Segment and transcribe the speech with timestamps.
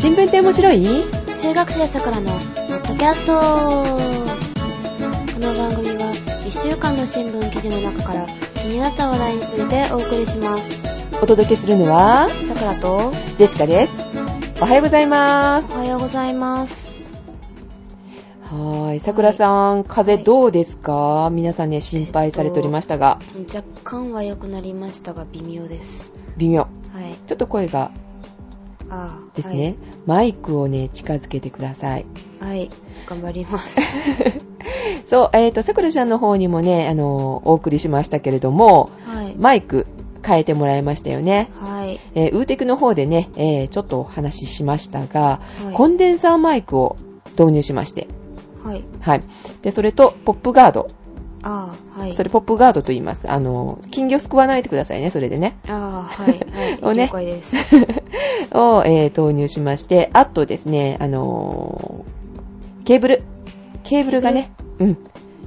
[0.00, 0.86] 新聞って面白い？
[1.36, 3.32] 中学生さくらのポッドキャスト。
[3.32, 3.40] こ
[5.40, 6.12] の番組は
[6.46, 10.84] 1週間の新聞記事の中から気になった話題についてお送りします。
[11.20, 13.92] お届けするのは、さくらとジェシカです。
[14.62, 15.74] おはようございます。
[15.74, 17.04] おはようございます。
[18.42, 19.00] はーい。
[19.00, 21.28] さくらさん、風邪どうですか？
[21.32, 23.18] 皆さんね、心配されておりましたが、
[23.52, 26.12] 若干は良くなりましたが微妙です。
[26.36, 26.60] 微妙。
[26.60, 26.68] は
[27.00, 27.16] い。
[27.26, 27.90] ちょっと声が
[29.34, 32.06] ですね、マイクをね、近づけてください。
[32.40, 32.70] はい、はい、
[33.06, 33.80] 頑張ります。
[35.04, 39.34] そう、えっ、と、さくらちゃんの方にもね、あの、お送りしましたけれども、はい。
[39.38, 39.86] マイク
[40.24, 41.50] 変えてもらいましたよね。
[41.60, 42.00] はい。
[42.14, 45.74] えーウーテクの方でね、えーちょっとお話ししましたが、はい。
[45.74, 46.96] コンデンサーマイクを
[47.38, 48.08] 導入しまして、
[48.64, 48.84] はい。
[49.00, 49.22] はい。
[49.62, 50.90] で、それと、ポップガード。
[51.42, 53.30] ああはいそれ、ポップガードと言います。
[53.30, 55.56] あの、金魚すくわないでくださいね、それでね。
[55.68, 57.56] ああはいはい をね了解です
[58.52, 63.22] を、えー投入しまして、あとですね、あのーケーブル。
[63.84, 64.98] ケーブルがね、うん。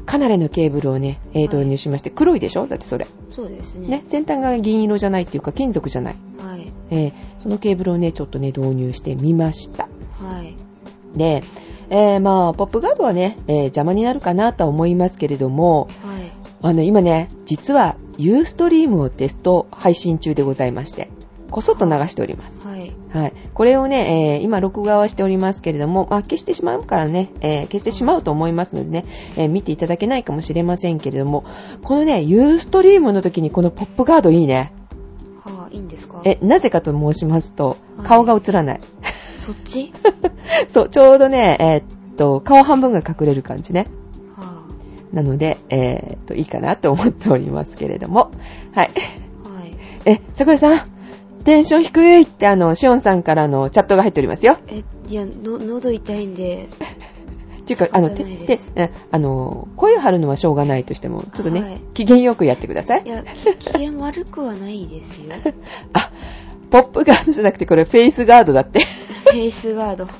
[0.05, 2.67] かなりのケーブルをね、えーはい導入しまして、黒いでしょ？
[2.67, 3.07] だってそれ。
[3.29, 6.16] そうですねね、先端が銀色じゃないっていうか、金属じゃない。
[6.45, 9.88] はいえーそのケーブルをね、ちょっとね、導入してみました。
[10.19, 10.55] はい
[11.17, 11.44] で、
[11.92, 16.31] えーまあ、ポップガードはね、えー邪魔になるかなとは思いますけれども、はい
[16.64, 21.09] あの、今ね、実は、ユーストリームをテスト配信中でございまして、
[21.50, 22.66] こそっと流しております。
[22.66, 23.34] はいはい。
[23.53, 31.44] これをね、えー今録画はしておりますけれども、まあ、消してしまうからね、えー消してしまうと思いますのでね、えー見ていただけないかもしれませんけれども、
[31.84, 34.72] このね、ユーストリームの時にこのポップガードいいね。
[35.44, 36.22] はあいいんですか？
[36.23, 38.81] え、なぜかと申しますとは、い顔が映らない。
[39.42, 39.92] そっち？
[40.70, 41.84] そう、ちょうどね、えーっ
[42.17, 43.88] と、顔半分が隠れる感じね。
[44.38, 44.64] は
[45.14, 48.31] なので、えーっと、いいかなと思っておりますけれども。
[48.73, 48.92] はい。
[49.45, 49.75] あはい
[50.06, 50.80] え、桜井さん、
[51.44, 54.58] テンション低いってあの、シオンさんからのチャットが入っておりますよ。
[54.67, 56.67] えいやの喉痛いんで
[57.59, 63.09] っていうか、あの、仕ててえあの、声を張るのはしょうがないとしても、ちょっとね、はい機嫌よくやってくださいい。
[63.09, 63.24] や
[63.59, 65.34] き機嫌悪くはないですよ
[65.94, 66.12] あ、
[66.69, 68.80] ポップガードじゃなくて、これフェイスガードだって。
[69.25, 70.11] フェイスガードは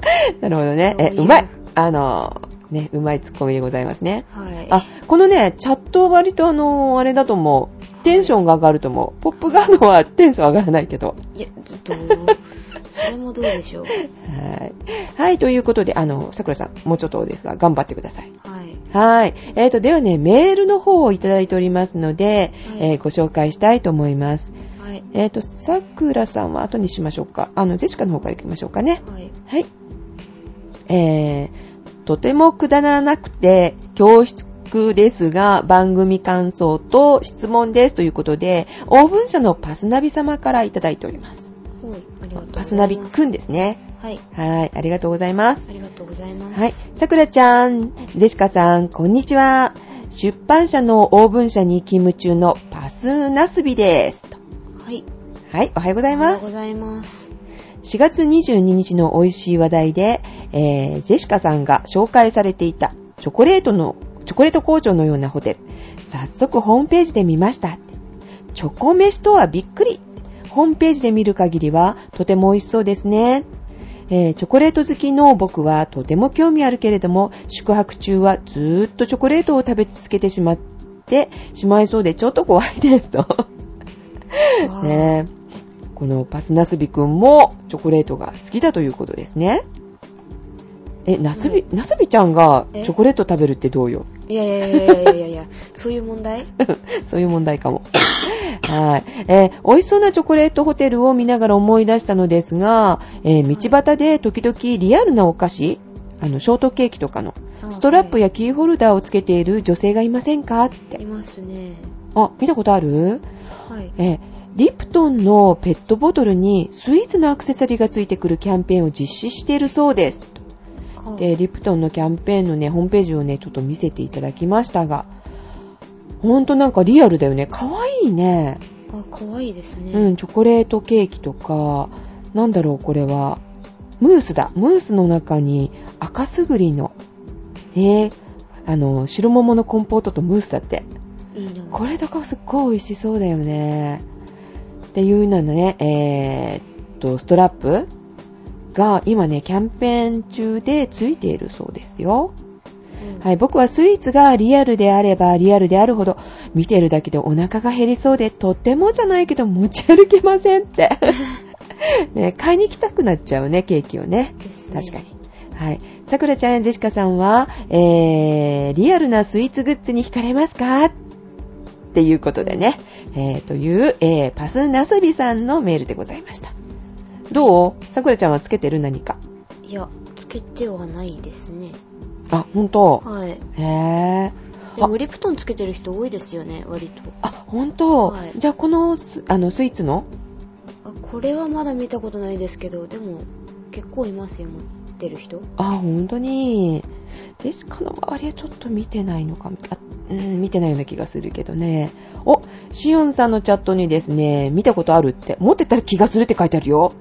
[0.40, 0.96] なるほどね。
[0.98, 1.48] え、そうまい。
[1.74, 4.24] あの、ね、うまいツッコミでございますね。
[4.36, 8.02] いあ、このね、チャットは割とあの、あれだと思う。
[8.02, 9.22] テンションが上がると思う。
[9.22, 11.16] ポップガードはテンション上がらないけど。
[11.36, 11.46] いや
[11.84, 11.96] どう
[12.88, 13.90] それもどうでしょうは
[14.66, 14.72] い。
[15.16, 18.32] はい、ということで、あの、桜さん、もうちょっとですが、頑張ってください。
[18.44, 19.34] はいはい。
[19.54, 24.52] えーと、ではね、メールの方をいただいておりますので、はいえーご紹介したいと思います。
[24.82, 27.50] はいえーと、桜さんは後にしましょうか。
[27.54, 29.02] あの、ジェシカの方から行きましょうかね。
[29.12, 29.66] はいはい。
[30.88, 31.50] えー、
[32.04, 34.46] とてもくだらなくて、教室
[34.94, 41.52] ですが、番組感想と質問ですということで、オーブン社のパスナビ様からいただいております。
[41.82, 43.78] はいありがとうございますパスナビくんですね。
[44.00, 45.72] はいはい、ありがとうございますあ。
[45.72, 46.74] りがとうございますはい。
[46.94, 49.74] さくらちゃん、ジェシカさん、こんにちは。
[50.10, 54.22] 出版社のオーブン社に勤務中のパスナスビです。
[54.22, 54.39] と
[55.52, 56.28] はいはい、おはようございます。
[56.28, 57.30] おはようございます
[57.82, 60.20] 4月22日の美味しい話題で、
[60.52, 63.96] えー、ジェシカさんが紹介されていたチョコレートの、
[64.26, 65.58] チョコレート工場のようなホテル。
[66.04, 67.78] 早速ホームページで見ました。
[68.54, 69.98] チョコ飯とはびっくり。
[70.50, 73.42] ホームページで見る限りはとても美味しそうですね。
[74.08, 80.58] えーチョコレート好きの僕はとても興味あるけれども、宿泊中はずーっとチョコレートを食べ続けてしまっ
[81.06, 83.26] てしまいそうでちょっと怖いですと。
[84.84, 85.39] ねえ
[86.00, 89.62] このパスナスビくんもチョコレートが好きだということですね。
[91.06, 94.06] え、ナスビ、ナスビちゃんがチえョコレート食べるってどうよ？
[94.28, 95.44] いやいやいやいやいやいや
[95.74, 96.46] そういう問題
[97.04, 97.82] そういう問題かも。
[98.66, 99.04] はい。
[99.28, 105.78] えー美味しそうなチョコレートホテルを見ながら思い出したのですが、えー道端で時々リアルなお菓子、
[106.20, 111.04] あの、ショートケーキとかの、あストラップやキーホルダーをつけている女性がいませんかってい。
[111.06, 111.72] ますね
[112.14, 113.20] あ、見たことある
[113.68, 114.18] はいえー
[114.56, 120.22] リプトンのペットボトルにスイーツのアクセサリーがついてくるキャンペーンを実施しているそうです。
[120.96, 125.06] はあで、リプトンのキャンペーンのね、ホームページをね、ちょっと見せていただきましたが、
[126.20, 127.46] ほんとなんかリアルだよね。
[127.46, 128.58] かわいいね。
[128.92, 131.88] あ可愛いですねうん、チョコレートケーキとか、
[132.34, 133.38] なんだろう、これは。
[134.00, 134.50] ムースだ。
[134.54, 135.70] ムースの中に
[136.00, 136.92] 赤すぐりの、
[137.76, 138.12] えー、
[138.66, 140.84] あの、白桃のコンポートとムースだって。
[141.36, 144.00] いいなこれとかすっごい美味しそうだよね。
[144.90, 147.86] っていうのね、えーっと、ストラップ
[148.74, 152.32] が今ね、キャンペーン中でついているそうですよ。
[152.36, 156.16] うんはい、僕はスイーツがリアルであればリアルであるほど、
[156.54, 160.90] 見てるだけでお腹が減りそうで、とってもじゃないけど持ち歩けませんって。
[162.12, 164.08] ね、買いに行きたくなっちゃうね、ケーキをね。
[164.08, 164.34] ね。
[164.74, 165.04] 確かに。
[165.54, 165.80] はい。
[166.06, 170.86] さくらちゃんやジェシカさんは、えー、リアルなスイーツグッズに惹かれますか？
[170.86, 170.90] っ
[171.92, 172.74] ていうことでね、
[173.14, 176.52] えー、という、えー、パスナスビさんのメールでございました。
[177.32, 177.84] どう？
[177.86, 179.16] さくらちゃんはつけてる何か？
[179.62, 181.72] いや、つけてはないですね。
[182.30, 183.02] あ、ほんと。
[183.04, 183.30] はい。
[183.60, 184.76] へー。
[184.76, 187.02] でも、リプトンつけてる人多いですよね、割と。
[187.22, 188.08] あ、ほんと。
[188.08, 190.04] はいじゃあ、このス、あの、スイーツの？
[190.84, 193.18] あこれはまだ見たことないですけど、でも、
[193.72, 194.60] 結構いますよ、持
[195.00, 195.40] ってる人？
[195.56, 196.84] あ、ほんとに。
[197.38, 199.78] ジェシカの周りはちょっと見てないのか、あ
[200.10, 201.90] うん、見てないような気がするけどね。
[202.26, 206.92] お、シオンさんのチャットにですね、見たことあるって、持ってたら気がするって書いてあるよ。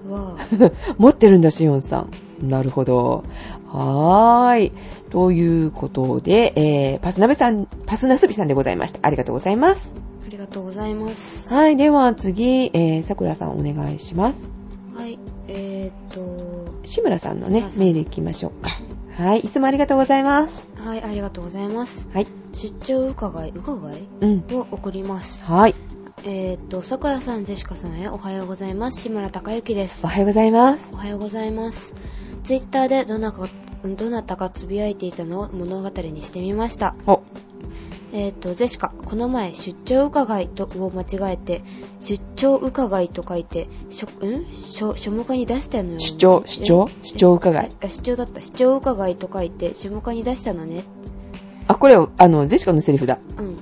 [0.98, 2.08] 持ってるんだ、シオンさ
[2.42, 2.48] ん。
[2.48, 3.24] なるほど。
[3.68, 4.72] はーい。
[5.10, 9.00] ということで、えー、パスナベさん、パスナスビさんでございました。
[9.02, 9.96] ありがとうございます。
[10.26, 11.54] ありがとうございます。
[11.54, 11.76] はい。
[11.76, 14.52] では次、えー、さくらさんお願いします。
[14.96, 15.20] はい。
[15.48, 18.72] えーっと、志村さんのねメール行きましょうか。
[19.16, 19.40] はい。
[19.40, 20.70] いつもありがとうございます。
[20.78, 22.08] はい、ありがとうございます。
[22.14, 22.28] はい。
[22.54, 24.46] 出張伺い、伺いうん。
[24.52, 25.46] を送ります。
[25.46, 25.76] はい。
[26.24, 29.02] えーっと、さくらさん、ジェシカさんへおはようございます。
[29.02, 30.08] 志村隆之ですお。
[30.08, 30.98] はようございますお。
[30.98, 31.96] はようございます。
[32.44, 33.48] ツイッターでどなか
[33.84, 36.96] どなたかつぶやいていたのを物語にしてみました。
[37.08, 37.24] お、
[38.12, 41.62] えっ、と、ジェシカ、この前、出張伺いとを間違えて、
[42.00, 44.46] 出張伺いと書いて、しょ、ん？
[44.66, 46.00] 書、書務課に出したのよ。
[46.00, 47.72] 主張、主張、主張伺い？
[47.84, 48.42] あ、出張だった。
[48.42, 50.84] 出張伺いと書いて、書務課に出したのね。
[51.68, 53.20] あ、これ、あの、ジェシカのセリフだ。
[53.38, 53.58] うん。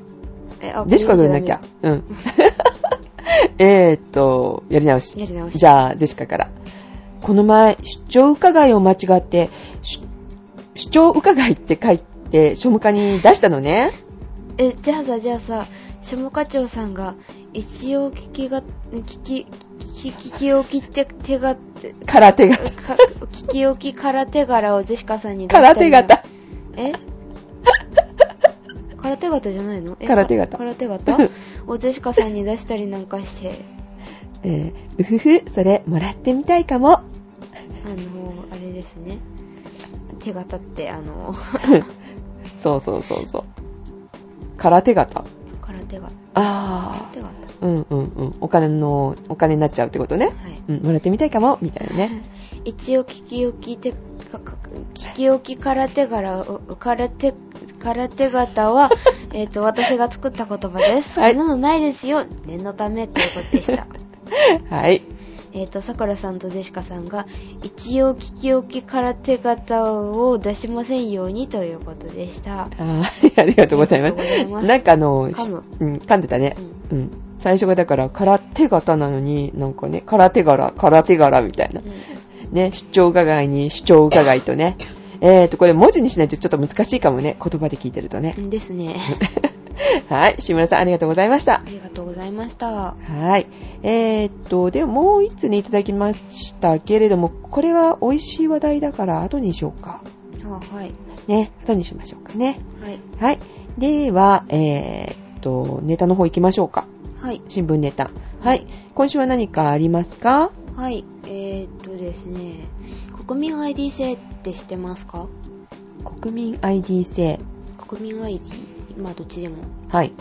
[0.62, 1.62] え、あジェシカが言わなきゃ。
[1.82, 2.04] うん。
[3.60, 5.20] えーっと、やり直し。
[5.20, 5.58] やり直し。
[5.58, 6.50] じゃあ、ジェシカから。
[7.22, 9.50] この前、出張伺いを間違って、
[9.84, 10.08] 出
[10.76, 13.92] 出張伺いって書いて、書務課に出したのね。
[14.60, 15.66] え、じゃあさ、じゃあさ、
[16.02, 17.16] 書務課長さんが、
[17.54, 18.62] 一応聞きが、
[18.92, 19.48] 聞き、
[19.80, 21.56] 聞き、聞き置きって手が、
[22.06, 22.72] 空手型。
[22.72, 22.96] か
[23.32, 26.24] 聞き置き空手柄をジェシカさんに出空手型。
[26.76, 26.92] え？
[28.98, 29.98] 空手型じゃないの？
[30.00, 30.08] え？
[30.08, 31.18] 空手型空手型
[31.68, 33.66] をジェシカさんに出したりなんかして、
[34.44, 36.90] えー、うふふ、それ、もらってみたいかも。
[36.92, 37.04] あの、
[38.52, 39.18] あれですね。
[40.20, 41.34] 手形って、あの、
[42.58, 43.44] そうそうそうそう。
[44.58, 45.24] 空手型。
[45.88, 46.14] 空手型。
[46.36, 47.32] あ空手型。
[47.32, 47.48] ー。
[47.62, 48.36] うんうんうん。
[48.42, 50.28] お金の、お金になっちゃうってことね。
[50.28, 50.36] はい。
[50.68, 52.24] うん、もらってみたいかも、みたいなね。
[52.66, 53.94] 一応聞き置き聞
[55.16, 57.34] き置き空手柄を、空手、
[57.80, 58.90] 空手型は、
[59.34, 61.20] えっと、私が作った言葉です。
[61.20, 62.26] はいそんなのないですよ。
[62.46, 63.88] 念のためということでした。
[64.76, 65.02] はい。
[65.58, 67.26] えっと、さくらさんとジェシカさんが、
[67.64, 72.70] 一応聞き置き空手型を出しませんようにということでした。
[72.78, 74.16] は い、ありがとうございます。
[74.50, 76.56] ますなんかあの、噛むうん、噛んでたね
[76.92, 76.96] う。
[76.96, 76.98] ん。
[76.98, 77.12] うん。
[77.40, 81.82] 最初がだから、空手型なのに、なんかね、空手柄、空手柄みたいな。
[82.52, 84.78] ね、出張伺いに主張伺いとね。
[85.22, 87.36] えーと、これ文字にしないとちょっと難しいかもね。
[87.44, 88.42] 言葉で聞いてるとねう。
[88.42, 88.50] ん。
[88.50, 88.96] ですね。
[90.10, 90.36] はい。
[90.40, 91.64] 志村さん、ありがとうございましたあ。
[91.66, 92.68] りがとうございました。
[92.72, 93.48] はい。
[93.84, 100.02] えーっと、ではもう一つね、いただきましたけれども、これは美味しい話題だから後にしようか。
[100.46, 100.92] あ、はい。
[101.28, 102.60] ね、後にしましょうかね。
[102.82, 103.00] はい。
[103.20, 103.40] はい。
[103.78, 106.88] では、えーっと、ネタの方行きましょうか。
[107.22, 107.42] はい。
[107.48, 108.10] 新聞ネタ。
[108.42, 108.66] はい。
[108.96, 110.52] 今週は何かありますか？
[110.76, 111.04] はい。
[111.26, 112.68] えー、っとですね、
[113.28, 115.28] 国民 ID 制って知ってますか？
[116.22, 117.40] 国民 ID 制。
[117.78, 118.40] 国民 ID?
[118.98, 119.56] まあ、どっちでも。
[119.90, 120.12] はい。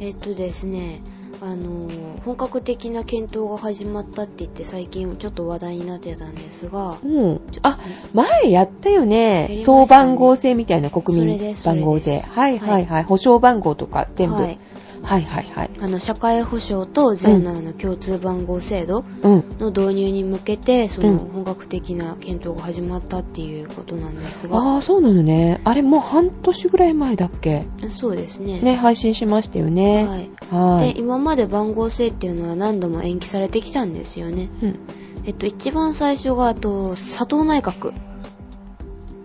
[0.00, 1.00] えー、っとですね、
[1.40, 7.40] あのー本格的な検討が始まったって言って最近ちょっと話題になってたんですが、うん。
[7.62, 7.78] あ、
[8.12, 9.48] 前やったよやね。
[9.48, 12.20] ね総番号制みたいな国民番号制。
[12.20, 12.96] はいはいは。
[12.96, 14.34] はい保証番号とか全部。
[14.34, 14.58] ははいい、
[15.02, 15.70] はいはいはい。
[15.80, 19.44] あの社会保障と税のあの共通番号制度うん。
[19.58, 25.60] の導入に向けてそのうん本格的な検討が始まったっていうことなんですが、ああ、そうなのね。
[25.64, 27.66] あれもう半年ぐらい前だっけ？
[27.88, 28.60] そうですね。
[28.60, 30.06] ね、配信しましたよね。
[30.06, 30.30] はい。
[30.50, 30.94] はい。
[30.94, 34.48] で、今まで番号制っていうのは何度も延期されてきたんですよね。
[34.62, 34.78] うん
[35.24, 37.92] えっと、一番最初が、あと、佐藤内閣。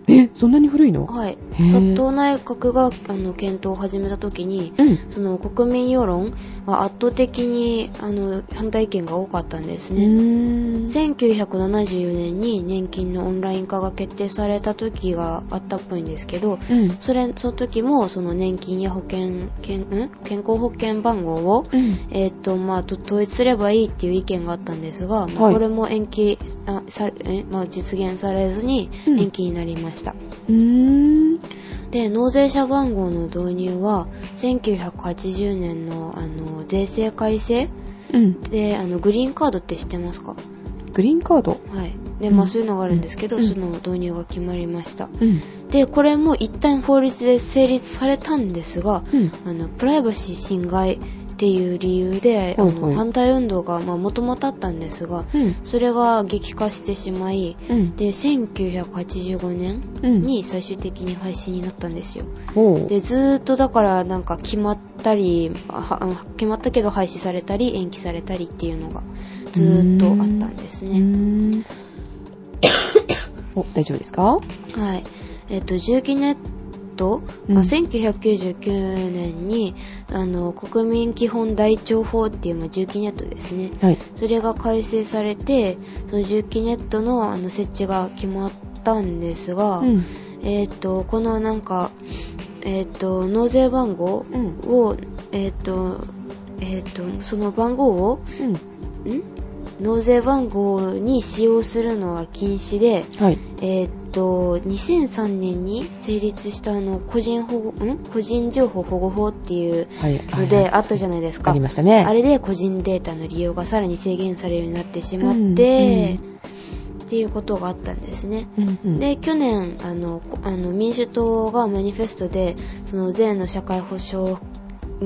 [0.08, 1.06] え、そんなに古いの？
[1.06, 1.38] はい。
[1.58, 4.98] 佐藤内閣が、あの、検討を始めた時に、うん。
[5.10, 6.34] その国民世論
[6.66, 10.04] は圧倒的に、あの、反対意見が多かったんですうね。
[10.06, 10.82] ーん。
[10.84, 16.96] 1974年に年金のオンライン化が決定された時があったっぽいんですけど、うん。
[17.00, 21.98] それ、その時も、その年金や保険、健ん健康保険番号を、うん。
[22.10, 30.14] えっ、と、まあ、と統一すればいいっていう意見があったんですが、まあはいこれも延期あさえ、まあ、実現されずにうん延期になりました。
[30.48, 31.40] うーん。
[31.94, 37.68] で、納税者番号の導入は、1980年の、あの、税制改正？
[38.12, 38.40] うん。
[38.40, 40.34] で、あの、グリーンカードって知ってますか？
[40.92, 41.60] グリーンカード？
[41.72, 41.94] はい。
[42.20, 45.04] で、うんまあそういうのがあるんですけど、うんその導入が決まりました。
[45.04, 45.40] うん。
[45.68, 49.32] で、これも一旦法律で成立されたんですが、うん。
[49.46, 50.98] あの、プライバシー侵害
[51.44, 55.54] っていう理由で、あの、はいはい反対運動が、まあもともとあったんですが、うん。
[55.64, 57.96] それが激化してしまい、うん。
[57.96, 60.22] で、1985年うん。
[60.22, 62.24] に最終的に廃止になったんですよ。
[62.54, 62.86] おう。
[62.88, 65.50] で、ずーっとだからなんか決まったり、
[66.36, 69.02] 決まったけど廃止されたり延期されたりっていうのが
[69.52, 70.98] ずーっとあったんですうーね。
[71.58, 71.64] ん。
[73.54, 74.22] お、大丈夫ですか？
[74.22, 74.40] は
[74.94, 75.04] い。
[75.50, 76.36] えっ、と、重機ネッ
[76.94, 79.74] ト、うんまあ1999年に、
[80.12, 83.70] あの、国民基本台帳法っていう、まあ、重機ネットですね。
[83.80, 83.98] はい。
[84.16, 90.04] それが改正されて、その重機ネットのあの設置が決まったんですが、うん。
[90.42, 91.90] えっ、と、このなんか、
[92.62, 94.58] えっ、と、納税番号うん。
[94.70, 94.96] を、
[95.32, 96.04] えっ、と、
[96.60, 99.12] えっ、と、その番号を、うん。
[99.12, 99.22] ん？
[99.80, 103.38] 納税番号に使用するのは禁止で、はい。
[103.60, 107.98] えっ、と、2003年に成立したあの、個人保護、ん？
[107.98, 110.14] 個人情報保護法っていうはい。
[110.14, 111.50] のはいであったじゃないですか。
[111.50, 112.04] ありましたね。
[112.06, 116.34] あれで個人データの利用がさらに制限されるようになってしまって、うん
[117.04, 118.48] っていうことがあったんですね。
[118.58, 124.38] うんうん、で、去年、あの、こあの民主党がマニフェストで、その税の社会保障、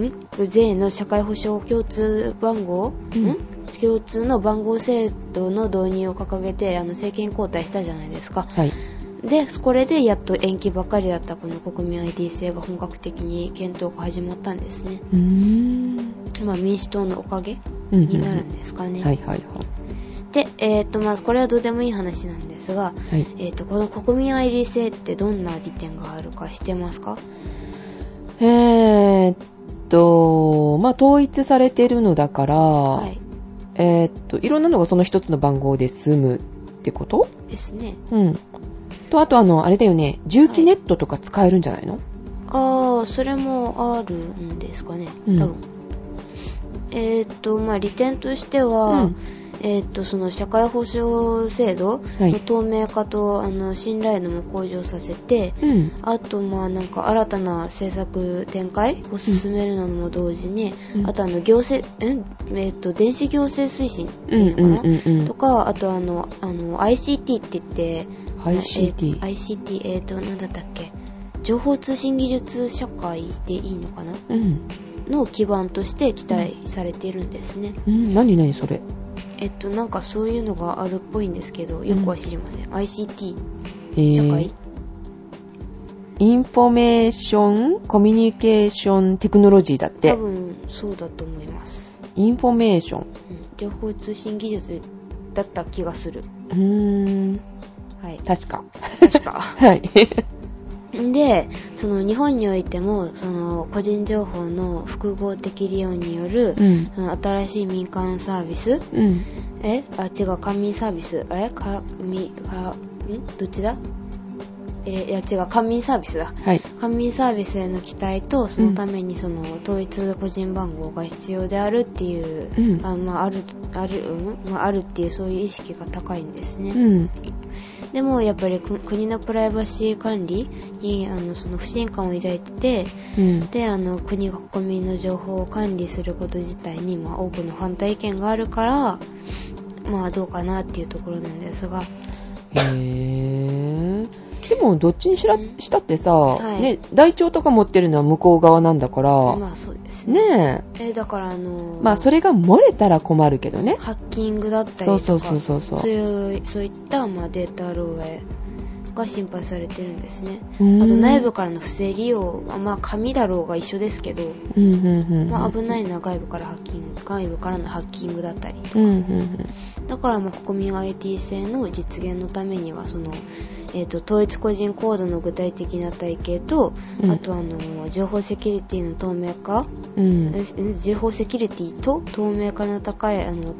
[0.07, 0.12] ん？
[0.47, 3.37] 税の社会保障共通番号、うんん？
[3.81, 8.47] 共通の番号制度の導入を掲げて、あの、政権交代したじゃないですか。
[8.49, 8.73] はい。
[9.23, 15.00] で、これでやっと延期ばっかりだったこの国民 ID 制が本格的に検討が始まったんですね。
[15.12, 16.14] うーん。
[16.45, 17.59] まあ民主党のおかげ
[17.90, 19.02] うんうんになるんですかね。
[19.02, 19.43] はいはい
[20.31, 23.12] で、えっ、と、まあこれはどうでもいい話なんですが、はい。
[23.12, 23.26] はい。
[23.38, 27.17] えっ、と、この国民 ID 制ってどんな利点があるか知ってますか？
[28.40, 29.37] えーっ
[29.88, 33.18] と、まあ、統一されてるのだから、はい。
[33.75, 36.38] えーっと、いろんなのがその一つの番号で済むっ
[36.83, 37.28] てこと？
[37.49, 37.95] ですね。
[38.11, 38.38] うん。
[39.11, 41.99] と、あとあの、あれだよね、重機ネットとか使えるんじゃないの、
[42.49, 45.09] ああ、それもあるんですかね。
[45.26, 45.57] うん多分。
[46.90, 49.16] えっ、と、まあ利点としては、うん
[49.62, 55.92] えっ、と、その社会保障制度はいの透明化と、あの、信頼度も向上させて、うん。
[56.02, 62.24] あと、まあ、なんか、新たな政策展開を進めるのも同時に、うんあと、あの、行政、ん
[62.56, 65.34] えっ、と、電子行政推進ってうんいうのかな、うんうんうんと。
[65.34, 68.06] か、あと、あの、あの、ICT って言って、
[68.44, 70.92] ICT えー ICT、えっ、と、なんだったっけ？
[71.42, 74.12] 情報通信技術社会でいいのかな？
[74.28, 74.60] うん。
[75.08, 77.72] の基盤として期待されているんですね。
[77.86, 78.80] うん、何何それ？
[79.40, 82.64] えっと、なんかそういうのがあるっぽいんですけど、よくは知りません。
[82.66, 83.37] ICT
[83.97, 84.52] え社会、ー、
[86.18, 90.16] Information Communication Technology だって多。
[90.16, 92.00] 分そうだと思います。
[92.16, 93.00] Information。
[93.00, 93.07] うん
[93.59, 94.80] 情報通信技術
[95.35, 96.23] だった気がする。
[96.50, 97.40] うーん。
[98.00, 98.16] はい。
[98.18, 98.62] 確か。
[99.00, 99.40] 確か。
[99.59, 99.83] はい。
[100.92, 106.87] で、その日本においても、その個人情報の複合的利用による、うん。
[106.87, 108.80] その新しい民間サービス？
[108.92, 109.23] うん。
[109.62, 109.85] え？
[109.99, 111.26] あ、違う、官民サービス？
[111.30, 111.50] え？
[111.50, 112.75] か、み、か、
[113.07, 113.26] ん？
[113.37, 113.76] どっちだ？
[114.87, 116.33] えいや違う、官民サービスだ。
[116.42, 116.61] はい。
[116.80, 123.42] 官民サービスへの期待と、そのためにその統一個人番号が必要であるっていう、うんあまあ、ある、
[123.75, 124.50] ある、うん？
[124.50, 126.71] まあ、あるっていうそういう意識が高いんですね。
[126.71, 127.11] うん。
[127.92, 130.45] でもやっぱりく国のプライバシー管理
[130.80, 133.47] にあのその不信感を抱いてて、うん。
[133.49, 138.99] で、あの国が国民の情報を管理すること自体に、まあ、多くの反対意見があるから、
[139.90, 141.83] まあどうかなっていうところなんですが、
[142.54, 143.17] へー。
[144.49, 150.19] でも、どっちにしらしたってさ、はいね、台帳とか持ってるのは向こう側なんだから、まあそうですね。
[150.38, 151.83] ねえだからあのえ。
[151.83, 153.76] まあ、それが漏れたら困るけどね。
[153.78, 158.21] ハッキングだったりとか、そうそうそうそうそうそういうそういった、まあ、データ漏洩
[158.99, 160.40] が心配されてるんですね。
[160.61, 164.25] うーんあと内部からの不正利用、あまあ紙だろうが一緒ですけど、
[164.57, 165.31] うん、うん、うん。
[165.31, 168.61] まあ危ないのは外部からハッキング、外部からのハッキングだったり。
[168.75, 173.12] うん、うん、だからまあ国民 IT 制の実現のためには、その、
[173.75, 180.32] えっ、と、統一個人コードの具体的な体系と、うんあとあの、情報セキュリティの透明化、うん。
[180.34, 183.54] え情報セキュリティと透明化の高い、あの、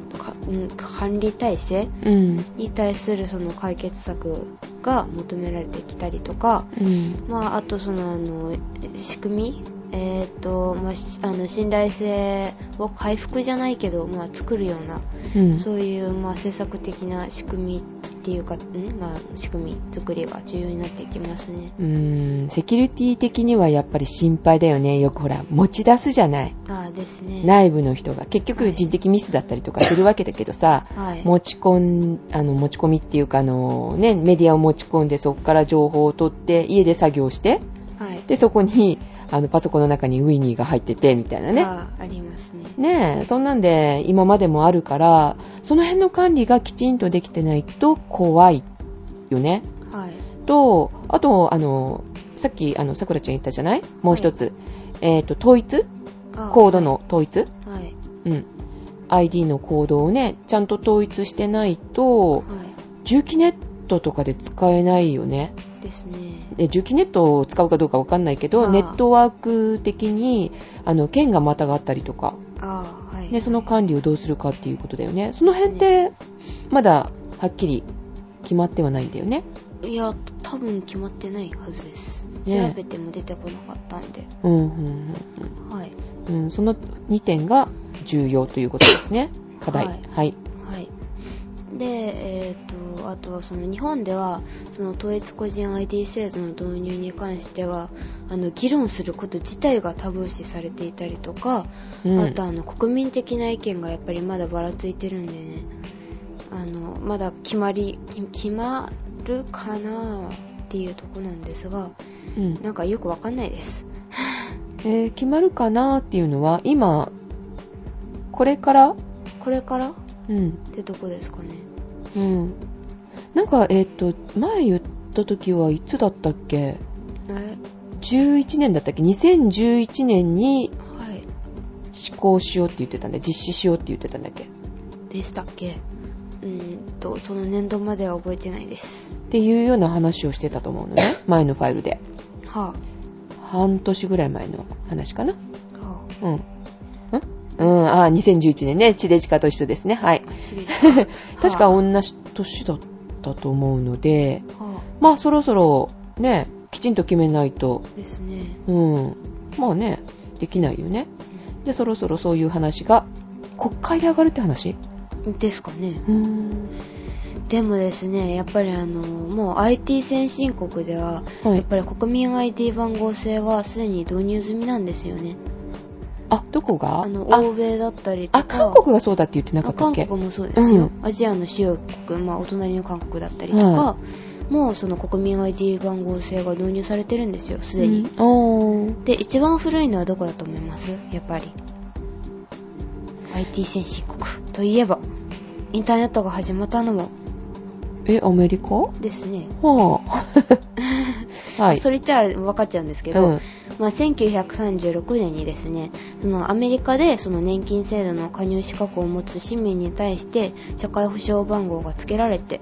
[0.77, 2.37] 管理体制うん。
[2.57, 7.29] に対するその解決策が求められてきたりとか、うん。
[7.29, 8.57] まあ、あとそのあの
[8.97, 15.01] 仕組み、えっ、と、まあ、しあの信頼性を回復じゃないけど、まあ、作るような、
[15.35, 15.59] うん。
[15.59, 18.59] そういう、まあ、政策的な仕組みっていうか、ん？
[19.01, 21.73] まあ、仕組み作りが重要になってきますね。
[21.79, 24.99] うーん、セキュリティ的にはやっぱり心配だよね。
[24.99, 26.55] よくほら、持ち出すじゃない。
[26.69, 27.43] ああですね。
[27.45, 28.27] 内部の人が。
[28.27, 31.23] 結はい局人的ミスだったりとかするわけだけどさ、はい。
[31.25, 37.61] 持ち込ん、あの、持ち込みっていうか、あの、ね、メディアを持ち込んで、そこから情報を取って、家で作業して、
[37.99, 38.21] はい。
[38.27, 38.99] で、そこに、
[39.31, 41.63] あの、パソコンの中にウィニーが入ってて、みたいなね。
[41.63, 42.65] ありますね。
[42.77, 48.63] ねえ、そんなんで今までもあるから、その辺の管理がきちんとできてないと怖い
[49.31, 49.63] よね。
[49.93, 50.11] はい。
[50.47, 52.05] と、あと、あの、
[52.37, 53.83] さっき、あの、さくらちゃん言ったじゃない？
[54.03, 54.53] もう一つ。
[55.01, 55.85] えっ、と、統一？
[56.53, 57.41] コードの統一？
[57.41, 57.95] はい。
[58.31, 58.45] うん。
[59.09, 62.43] ID のコードをね、ちゃんと統一してないと、は
[63.05, 63.55] 重機ネッ
[63.89, 65.53] トとかで使えないよね。
[65.81, 65.83] い。
[65.83, 66.19] ですね。
[66.57, 70.53] で重機ネットを使うかどうかわかんないけど、ネットワーク的に、
[70.85, 73.33] あの、剣がまたがったりとか、ああ、はい。
[73.33, 75.33] ね、その管理をどうするかっていうことだよね。
[75.33, 76.13] その辺って、
[76.71, 77.83] まだはっきり
[78.43, 79.43] 決まってはないんだよね。
[79.83, 82.27] いや、多分決まってないはずです。
[82.47, 84.25] ね調べても出てこなかったんで。
[84.43, 85.15] うん、うん、
[85.71, 85.93] はい。
[86.29, 86.45] うん。
[86.45, 87.69] うん、その2点が
[88.05, 89.31] 重要ということですね。
[89.61, 89.85] 課題。
[89.87, 90.09] ははいい。
[90.11, 90.35] はい。
[91.79, 91.87] はい。
[91.87, 92.57] で、えっ、
[93.01, 97.89] と、あとはその日本では、その統一個人 ID 制度の導入に関しては、
[98.29, 101.67] あの、議論すること自体がタブー視されていたりとか、
[102.05, 105.63] うんあとあの、国民的な意見がやっぱりまだばらついてるんでね、
[106.51, 108.91] あの、まだ決まり、き決ま
[109.25, 111.91] るかなっていうとこなんですが、
[112.37, 113.87] うんなんかよくわかんないです。
[114.81, 117.11] えー決まるかなっていうのは、今、
[118.33, 118.95] これから？
[119.41, 119.91] これから？
[119.91, 119.93] っ
[120.29, 120.53] うん。
[120.73, 121.49] てとこですかね。
[122.19, 122.53] うん。
[123.35, 124.81] なんか、えっ、と、前言っ
[125.15, 126.77] た時はいつだったっけ？
[127.29, 127.57] え
[128.01, 131.23] ?11 年だったっけ ?2011 年にはい。
[131.93, 134.47] 施行しようって言ってたんだ実施しようって言ってたんだっけ？
[135.15, 135.77] でしたっけ？
[136.43, 139.13] うーんと、その年度までは覚えてないです。
[139.15, 141.03] っていうような話をしてたと思うのね。
[141.27, 142.01] 前のファイルで。
[142.47, 142.73] は
[143.43, 145.35] 半年ぐらい前の話かな？
[145.83, 146.33] あ、はうん。
[146.37, 146.41] ん
[147.59, 148.95] うん、ああ、2011年ね。
[148.95, 149.95] 地デジカと一緒ですね。
[149.95, 150.23] はい。
[151.43, 152.79] 確かは同じ年だっ
[153.23, 158.43] たと思うので、あ、はまあそろそろね、きちんと決めないと、あ、ですね。
[158.69, 159.17] うん。
[159.59, 160.01] まあね、
[160.39, 161.07] できないよね。
[161.65, 163.05] で、そろそろそういう話が、
[163.59, 164.77] 国会で上がるって話？
[165.41, 166.01] ですかね。
[166.09, 166.51] うーん。
[167.49, 171.57] でもですね、やっぱりあの、もう IT 先進国では、はい。
[171.57, 175.37] やっぱり国民 ID 番号制はすでに導入済みなんですよね。
[176.31, 177.03] あ、どこが？
[177.03, 178.59] あの、あ欧米だったりとあ、か。
[178.73, 180.03] 韓国がそうだって言ってなかあったっけ？
[180.07, 183.97] 韓国もそうですよ、うアジアの主要国、まあ、お隣の韓国だったりとか、は
[184.51, 188.09] もうその国民 ID 番号制が導入されてるんですよ、すでに。
[188.19, 189.05] うん。
[189.05, 190.91] で、一番古いのはどこだと思います？
[191.13, 191.51] やっぱり。
[193.35, 194.21] IT 先進国
[194.53, 194.99] といえば、
[195.73, 197.11] インターネットが始まったのも
[198.09, 198.75] え、アメリカ？
[198.75, 199.47] はですね。
[199.63, 200.01] あ。
[201.63, 201.77] はい。
[201.77, 203.41] それ言ったら分かっちゃうんですけど、うん
[203.79, 205.91] まあ、1936年にですね、
[206.23, 212.61] そのアメリカでその年金制度の加入資格を持つ市民に対して社会保障番号が付けられて、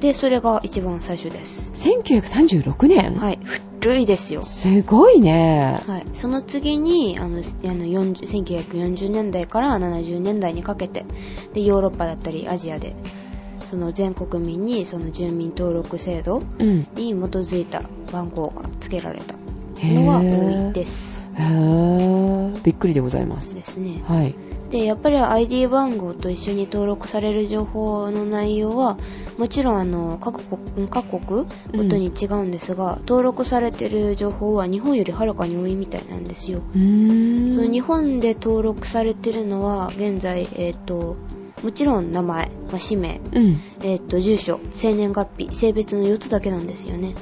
[0.00, 1.72] で、それが一番最初です。
[1.74, 3.38] 1936年はい。
[3.80, 4.42] 古いですよ。
[4.42, 5.80] すごいね。
[5.86, 6.06] はい。
[6.12, 8.14] その次に、あの、あの40
[8.66, 11.04] 1940年代から70年代にかけて、
[11.52, 12.94] で、ヨーロッパだったりアジアで、
[13.70, 16.78] その全国民にその住民登録制度うん。
[16.96, 19.36] に基づいた番号が付けられた
[19.78, 21.24] へのは多いーです。
[21.36, 22.62] へー。
[22.62, 23.54] びっくりでございます。
[23.54, 24.02] ですね。
[24.08, 24.34] はい。
[24.70, 28.98] で、やっぱり ID 番号と一緒に登録される情報の内容は、
[29.38, 36.60] もちろんあの、各国、各国ごとに違うんですが、登録されてる情報は日本よりはるかに多いみたいなんですよ。
[36.74, 37.52] うーん。
[37.54, 41.16] その日本で登録されてるのは、現在、えっ、と、
[41.62, 43.60] もちろん名前、まあ、氏名、うん。
[43.82, 47.14] えっ、と、住所、生年月日、性別の4つだけなんですよね。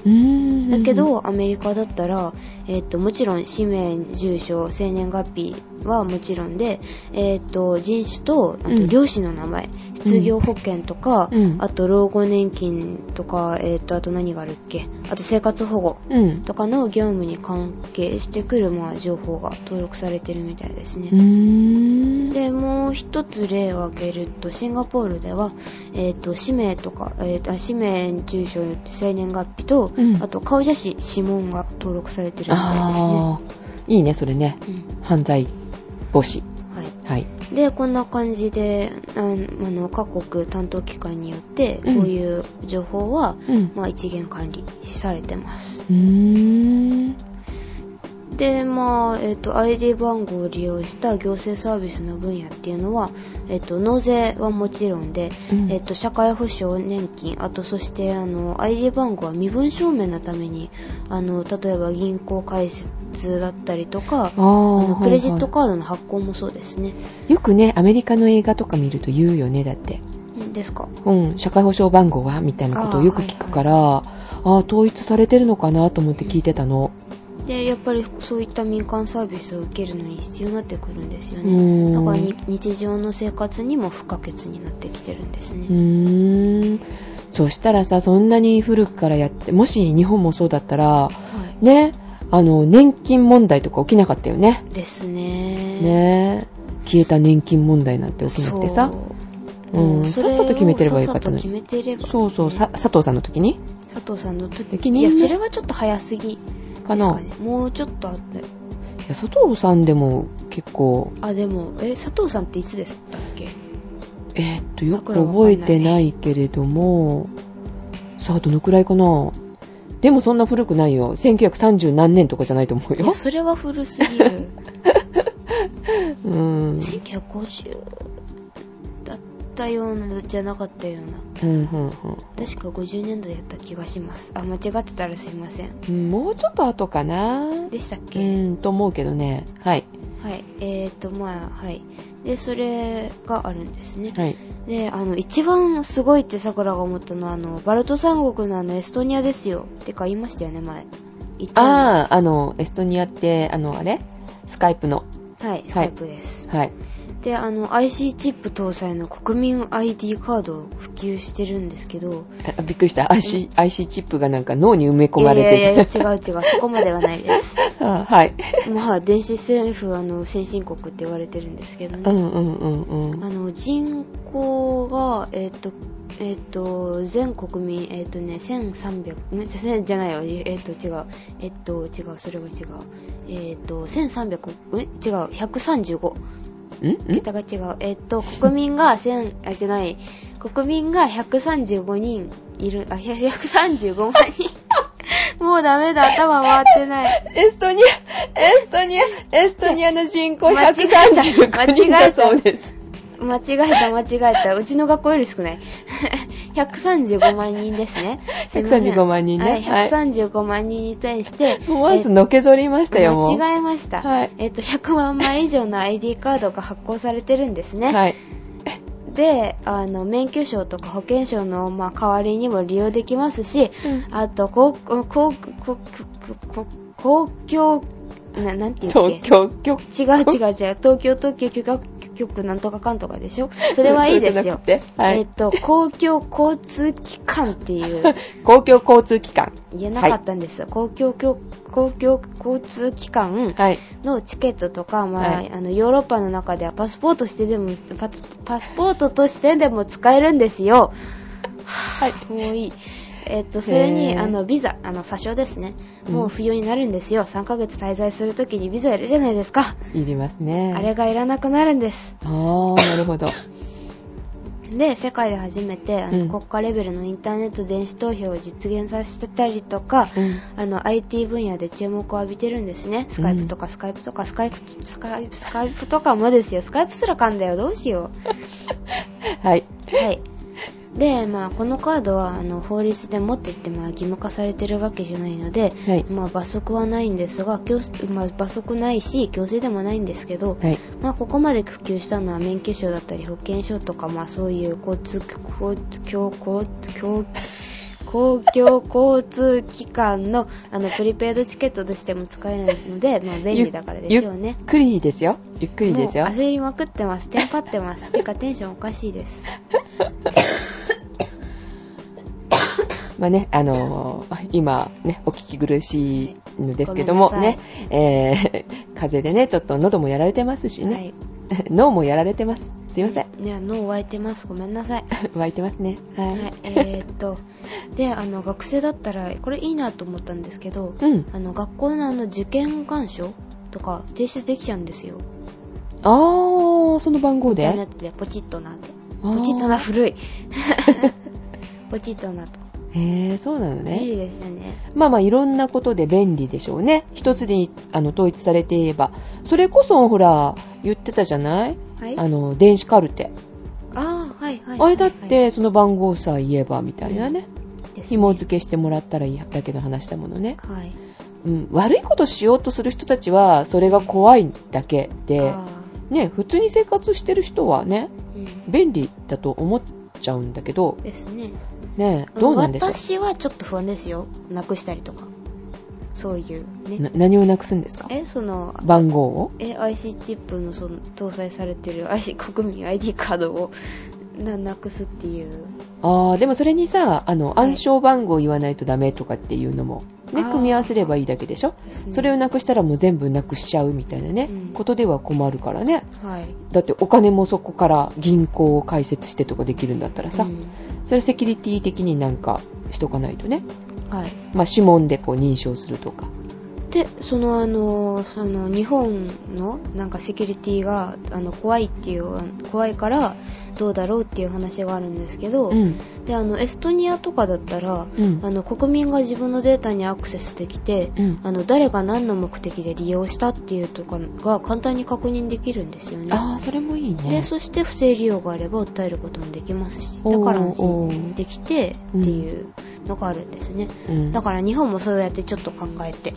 [0.70, 2.32] だけ、ど、アメリカだったら、
[2.66, 6.80] えっ、と、もちろん、氏名、住所、生年月日はもちろんで、
[7.12, 16.42] えっ、と、人種と、あと、うん両親の名前、失業保険とか、うんあと、老後年金とか、えっ、と、あと何があるっけあと、生活保護うん。
[16.42, 21.10] とかの業務に関係してくる、まあ、情報が登録されてるみたいですね。
[22.32, 25.52] で、もう一つ例を挙げると、シンガポールでは、
[25.94, 33.38] えっ、と、氏名とか、えっ、と、氏名、住所、生年月日と、うんあと、顔写真、指紋が登録されてるみたいですね。
[33.88, 34.56] いいね、それね。
[34.66, 35.46] うん犯罪
[36.12, 36.42] 防止。
[36.74, 36.86] はい。
[37.04, 37.26] はい。
[37.54, 39.22] で、こんな感じで、ああ
[39.70, 43.72] の、各国担当機関によって、こううんいう情報は、うん。
[43.74, 45.84] まあ、一元管理されてます。
[45.90, 47.14] うーん。
[48.38, 53.10] で、まあ、えっ、と、ID 番号を利用した行政サービスの分野っていうのは、
[53.48, 60.70] えっ、と、納税はもちろんで、うんえっ、と、社会保障、年金、あと、そして、あの、ID 番号は身分証明のために、
[61.08, 66.90] あの、例えば銀行開設だったりとか、ああのークレジットはいカードの発行もそうですね。
[66.90, 66.94] は
[67.28, 70.00] いよくね、アメリカの映画とか見ると言うよね、だって。
[70.40, 70.86] んですか？
[71.04, 74.02] うん、社会保障番号はみたいなことをよく聞くから、あ
[74.44, 76.92] あー、統一されてるのかなと思って聞いてたの。
[77.48, 81.50] で、やっぱりそういった民間サービスを受けるのに必要になってくるんですようね。
[81.50, 85.66] んだからに日常の生活にも不可欠になってきてるんですね。
[85.66, 86.80] うーん。
[87.30, 91.10] そしたらさ、そんなに古くからやって、もし日本もそうだったら、は
[91.62, 91.64] い。
[91.64, 91.92] ね、
[92.30, 94.62] あの、年金問題とか起きなかったよね。
[94.74, 95.80] ですね。
[95.80, 96.48] ね
[96.84, 98.90] 消えた年金問題なんて起きなくてさ。
[98.92, 99.18] そう
[99.70, 102.06] うんさっさと決めてればよかったのにさっさと決めてれば。
[102.06, 103.58] そうそう、さ佐藤さんの時に？
[103.92, 106.38] 佐藤さんの時責任いや、それはちょっと早すぎ
[106.88, 107.14] かな。
[107.14, 107.50] ですかね。
[107.50, 108.38] もうちょっとあって。
[108.38, 113.48] いや佐藤さんでも結構、あ、でも、え、佐藤さんっていつでしたっけ？
[114.34, 117.28] えーっと、よく覚えてないけれども、
[118.18, 119.32] さあ、どのくらいかな。
[120.00, 121.16] でもそんな古くないよ。
[121.16, 123.12] 1930何年とかじゃないと思うよいや、。
[123.14, 124.48] それは古すぎる。
[126.24, 126.78] うん。
[126.78, 127.78] 1950だ
[129.58, 131.18] ったような、じゃなかったような。
[131.42, 131.90] うん、うん、
[132.36, 134.30] 確か50年代だった気がします。
[134.34, 135.70] あ、間違ってたらすいません。
[135.88, 136.10] うん。
[136.10, 137.68] もうちょっと後かな。
[137.68, 139.46] でしたっけ、うん、と思うけどね。
[139.60, 139.84] はい。
[140.22, 140.44] はい。
[140.60, 141.82] えーと、まあ、はい。
[142.24, 144.12] で、それがあるんですね。
[144.16, 144.36] はい。
[144.68, 149.66] で、あの、一番すごいって桜が思ったのは、あの、バルト三国のあの、エストニアですよ。
[149.82, 150.86] ってか言いましたよね、前。
[151.54, 154.00] ああ、あの、エストニアって、あの、あれ？
[154.46, 155.04] スカイプの。
[155.40, 156.48] はい、スカイプです。
[156.48, 156.72] はい。
[157.22, 162.24] で、あの、IC チップ搭載の国民 ID カードを普及してるんですけど、
[162.56, 163.10] あびっくりした。
[163.12, 167.56] IC、IC チップがなんか脳に埋め込まれていやいや違う違う、そこまではないです。
[167.82, 168.34] あはい。
[168.72, 172.04] まあ、電子政府、あの、先進国って言われてるんですけどね。
[172.06, 173.24] うんうんうんうん。
[173.24, 175.72] あの、人口が、えっ、と、
[176.20, 181.04] えっ、と、全国民、えっ、とね、1300、んせじゃないよ、えっ、と、違う。
[181.40, 182.66] えっ、と、違う、それは違う。
[183.28, 184.88] えっ、と、1300、ん違う、
[185.32, 186.12] 135。
[187.12, 187.76] 桁が違う。
[187.80, 189.96] えっ、と、国民が1000、あ、じゃない、
[190.38, 194.50] 国民が135人いる、あ、135万人。
[195.42, 197.32] もうダメだ、頭回ってない。
[197.34, 197.86] エストニア、
[198.40, 202.76] エストニア、エストニアの人口間違えた135人だそうです。
[203.20, 204.54] 間違えた、間違えた。
[204.54, 205.58] うちの学校より少ない。
[206.62, 208.20] 135万人です ね。
[208.48, 213.38] すいません135万人ねはい、はい135万人に対して、思わずのけぞりましたよ、もう。
[213.38, 214.02] 間違えました。
[214.02, 217.92] はいえっと、100万枚以上の ID カードが発行されてるんですね。
[217.92, 218.14] はい。
[219.18, 223.72] で、あの、免許証とか保険証の、まあ、代わりにも利用できますし、
[224.12, 225.32] あと、公、公、公、
[225.66, 225.76] 公、
[226.54, 226.66] 公、
[226.96, 227.82] 公共、
[228.38, 229.20] な、なんて言うっけ？
[229.22, 229.82] 東京局。
[229.82, 230.76] 違う違う違う。
[230.80, 231.80] 東京特許許可
[232.16, 233.50] 局なんとかかんとかでしょ？
[233.74, 234.60] それはいいですよ。
[234.98, 239.52] えっと、公共交通機関っていう、 公共交通機関。
[239.72, 240.66] 言えなかったんです。
[240.66, 241.38] 公共公
[241.70, 243.78] 公共交通機関はい。
[244.02, 250.92] のチケットとか、まあ、はいあの、ヨーロッパの中ではパスポートしてでも、パスパスポートとしてでも使えるんですよ。
[252.00, 252.12] はい。
[252.32, 252.72] もういい。
[253.28, 255.74] えっと、それに、あの、ビザ、あの、詐称ですね。
[256.06, 257.24] うんもう不要になるんですよ。
[257.24, 259.76] 3ヶ月滞在するときにビザいるじゃないですか。
[259.92, 260.72] いりますね。
[260.74, 262.16] あれがいらなくなるんです。
[262.24, 263.26] あー、なるほど。
[264.70, 273.06] で、世界で初めて、あの、うん国家レベルのインターネット電子投票を実現させたりとか、うんあの、IT 分野で注目を浴びてるんですね。
[273.08, 276.62] スカイプとかスカイプとかスカイプ、スカイプ、スカイプとかもですよ。
[276.62, 277.56] スカイプすら噛んだよ。
[277.56, 278.10] どうしよ
[279.42, 279.64] はい。
[279.92, 279.96] う。
[279.96, 280.20] はい。
[280.98, 286.04] で、まあ、このカードは、あの、法律で持ってって、まあ、義務化されてるわけじゃないので、はい。
[286.04, 287.78] まあ、罰則はないんですが、強
[288.12, 290.78] まあ、罰則ないし、強制でもないんですけど、はい。
[291.00, 295.22] まあ、ここまで普及したのは免許証だったり保険証とか、まあ、そういう交通、
[295.60, 297.26] 交通、交通、交
[298.10, 304.66] 公共交通機関のあのプリペイドチケットとしても使えるので、まあ、便利だからでしょうねゆっ。
[304.66, 305.36] くりですよ。
[305.60, 306.24] ゆっくりですよ。
[306.24, 307.28] 焦りまくってます。
[307.28, 308.10] テンパってます。
[308.10, 309.44] てかテンションおかしいです。
[313.18, 317.58] まあね、あのー今ね、お聞き苦しいのですけども、ね、
[317.90, 321.10] えー、 風邪でね、ちょっと喉もやられてますしね、
[321.70, 322.74] 脳もやられてます。
[322.88, 323.26] すいません。
[323.40, 323.42] い。
[323.42, 324.46] ね、脳湧いてます。
[324.46, 325.04] ごめんなさい。
[325.36, 325.98] 湧いてますね。
[326.16, 326.28] はい。
[326.28, 326.52] はい。
[326.64, 327.38] えー、っと、
[327.96, 331.26] で、あの、学生だったら、これいいなと思ったんですけど、うん。
[331.32, 333.30] あの、学校のあの、受験願書
[333.70, 335.16] とか提出できちゃうんですよ。
[336.02, 338.88] あー、その番号インターネでットでポチッとなんて。
[339.22, 340.14] あーポチッとな、古い。
[341.90, 342.67] ポチッとなと。
[342.94, 343.98] へえ、そうなの便ね。
[344.00, 344.74] 利ですよね。
[344.94, 347.04] まあまあいろんなことで便利でしょうね。
[347.14, 349.10] 一つにあの統一されていれば。
[349.44, 351.76] それこそほら、言ってたじゃない？
[352.00, 352.18] はい。
[352.18, 353.30] あの、電子カルテ。
[353.94, 354.80] あーはいはい。
[354.80, 357.46] あれだっはいてその番号さえ言えばみたいなね。
[357.94, 360.56] ですね紐付けしてもらったらいいだけの話だものね。
[360.58, 360.90] はい。
[361.46, 365.64] うん、悪いことしようとする人たちは、それが怖いだけで、あ
[366.10, 369.80] ね、普通に生活してる人はね、ーうん便利だと思っ
[370.20, 371.50] ちゃうんだけど、ですね。
[371.98, 372.88] ね、どうなんでしょう？
[372.94, 374.26] 私はちょっと不安ですよ。
[374.50, 375.24] なくしたりとか。
[376.14, 376.98] そういうね。
[376.98, 378.08] な何をなくすんですか？
[378.10, 379.50] え、その、番号を？
[379.58, 383.70] え、IC チップのその搭載されてる IC 国民 ID カードを
[384.42, 385.52] ななくすっていう。
[386.02, 390.02] ああ、でもそれにさ、あの、はい暗証番号を言わないとダメとかっていうのも、
[390.32, 391.74] ね、組み合わせればいいだけでしょ？
[392.10, 396.04] それをなくしたらもう全部なくしちゃうみたいなね、うんことでは困るからね。
[396.22, 396.46] はい。
[396.72, 400.64] だってお金もそこから銀行を開設してとかできるんだったらさ、うん
[401.04, 402.60] それセキュリティ的になんか
[402.90, 403.62] しとかないとね。
[404.10, 404.30] はい。
[404.52, 406.26] まあ、指紋でこう認証するとか。
[406.90, 412.24] で、そのあの、その日本のなんかセキュリティがあの怖いっていう、
[412.72, 413.36] 怖いから
[413.78, 415.96] どうだろうっていう話があるんですけど、うん。
[416.26, 418.40] で、あの、エストニアとかだったら、うん。
[418.42, 421.40] あの、国民が自分のデータにアクセスできて、うん。
[421.44, 426.28] あの、誰が何の目的で利用したっていうとかが簡単に確認できるんですよね。
[426.32, 427.30] ああ、それもいいね。
[427.30, 432.66] で、そして不正利用があれば訴えることもできますし、だから安心できてっていう
[433.06, 433.88] のがあるんですね。
[434.08, 436.34] うん、だから日本もそうやってちょっと考えて、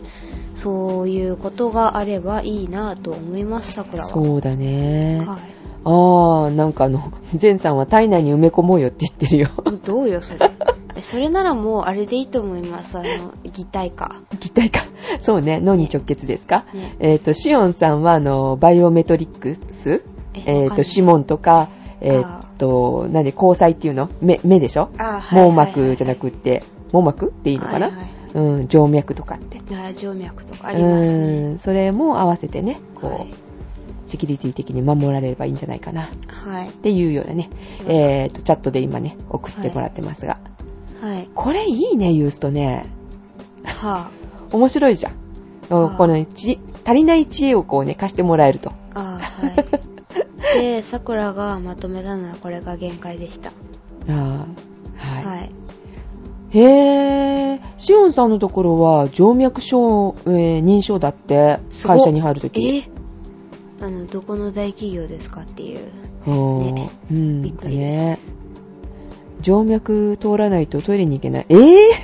[0.54, 4.08] そういうことがあればいいなと思います、桜は。
[4.08, 5.24] そうだね。
[5.26, 5.38] は
[5.84, 9.48] ああ、なんかあの、ゼンさんは体内に埋め込もうよって言ってるよ。
[9.66, 9.86] い。
[9.86, 10.50] どうよ、それ。
[10.94, 12.98] えそれならもうあれでいいと思います。
[12.98, 13.08] あの、
[13.44, 14.16] 擬態化。
[14.40, 14.80] 擬態か。
[15.20, 16.64] そうね、脳に直結ですか？
[16.74, 20.02] ねえっ、と、シオンさんは、あの、バイオメトリックス？
[20.34, 21.68] えっ、と、指紋とか、
[22.00, 22.24] えっ、
[22.58, 24.08] と、何、交際っていうの？
[24.20, 24.90] 目、目でしょ？
[24.98, 29.60] あはい網膜じゃなくって、網膜っていいのかな、はいはいうん、静脈とかって。
[29.74, 31.26] あ静脈とかありますね。
[31.26, 33.34] うん、それも合わせてね、こう、はい。
[34.12, 36.02] セキュリティ的に守られればいいんじゃないかな。
[36.02, 36.68] っはい。
[36.68, 37.48] ていうようなね、
[37.86, 40.38] うんえっ、と、チャットで今ね、送ってもらってますが。
[41.00, 41.28] はい。
[41.34, 42.84] これいいね、ユースとね。
[43.64, 44.10] は
[44.52, 45.12] 面白いじゃん。
[45.70, 48.70] あーこのち足りない知恵をこうね、貸してもらえると。
[48.92, 49.00] あ。
[49.00, 49.52] ああ、は
[50.58, 50.60] い。
[50.60, 53.48] で、桜がまとめたのはこれが限界でした。
[53.48, 53.52] あ
[54.10, 54.12] あ、
[54.94, 55.24] はい。
[55.24, 55.48] はい。
[56.50, 62.76] へー、シオンさんのところは静脈症、えー認証だって、会社に入るとき。
[62.76, 63.01] え
[63.82, 65.80] あの、どこの大企業ですかっていう。
[66.26, 66.30] う
[66.70, 68.34] んねうん、びっくりねです。
[69.42, 71.46] 静脈通らないとトイレに行けない。
[71.48, 71.58] えー、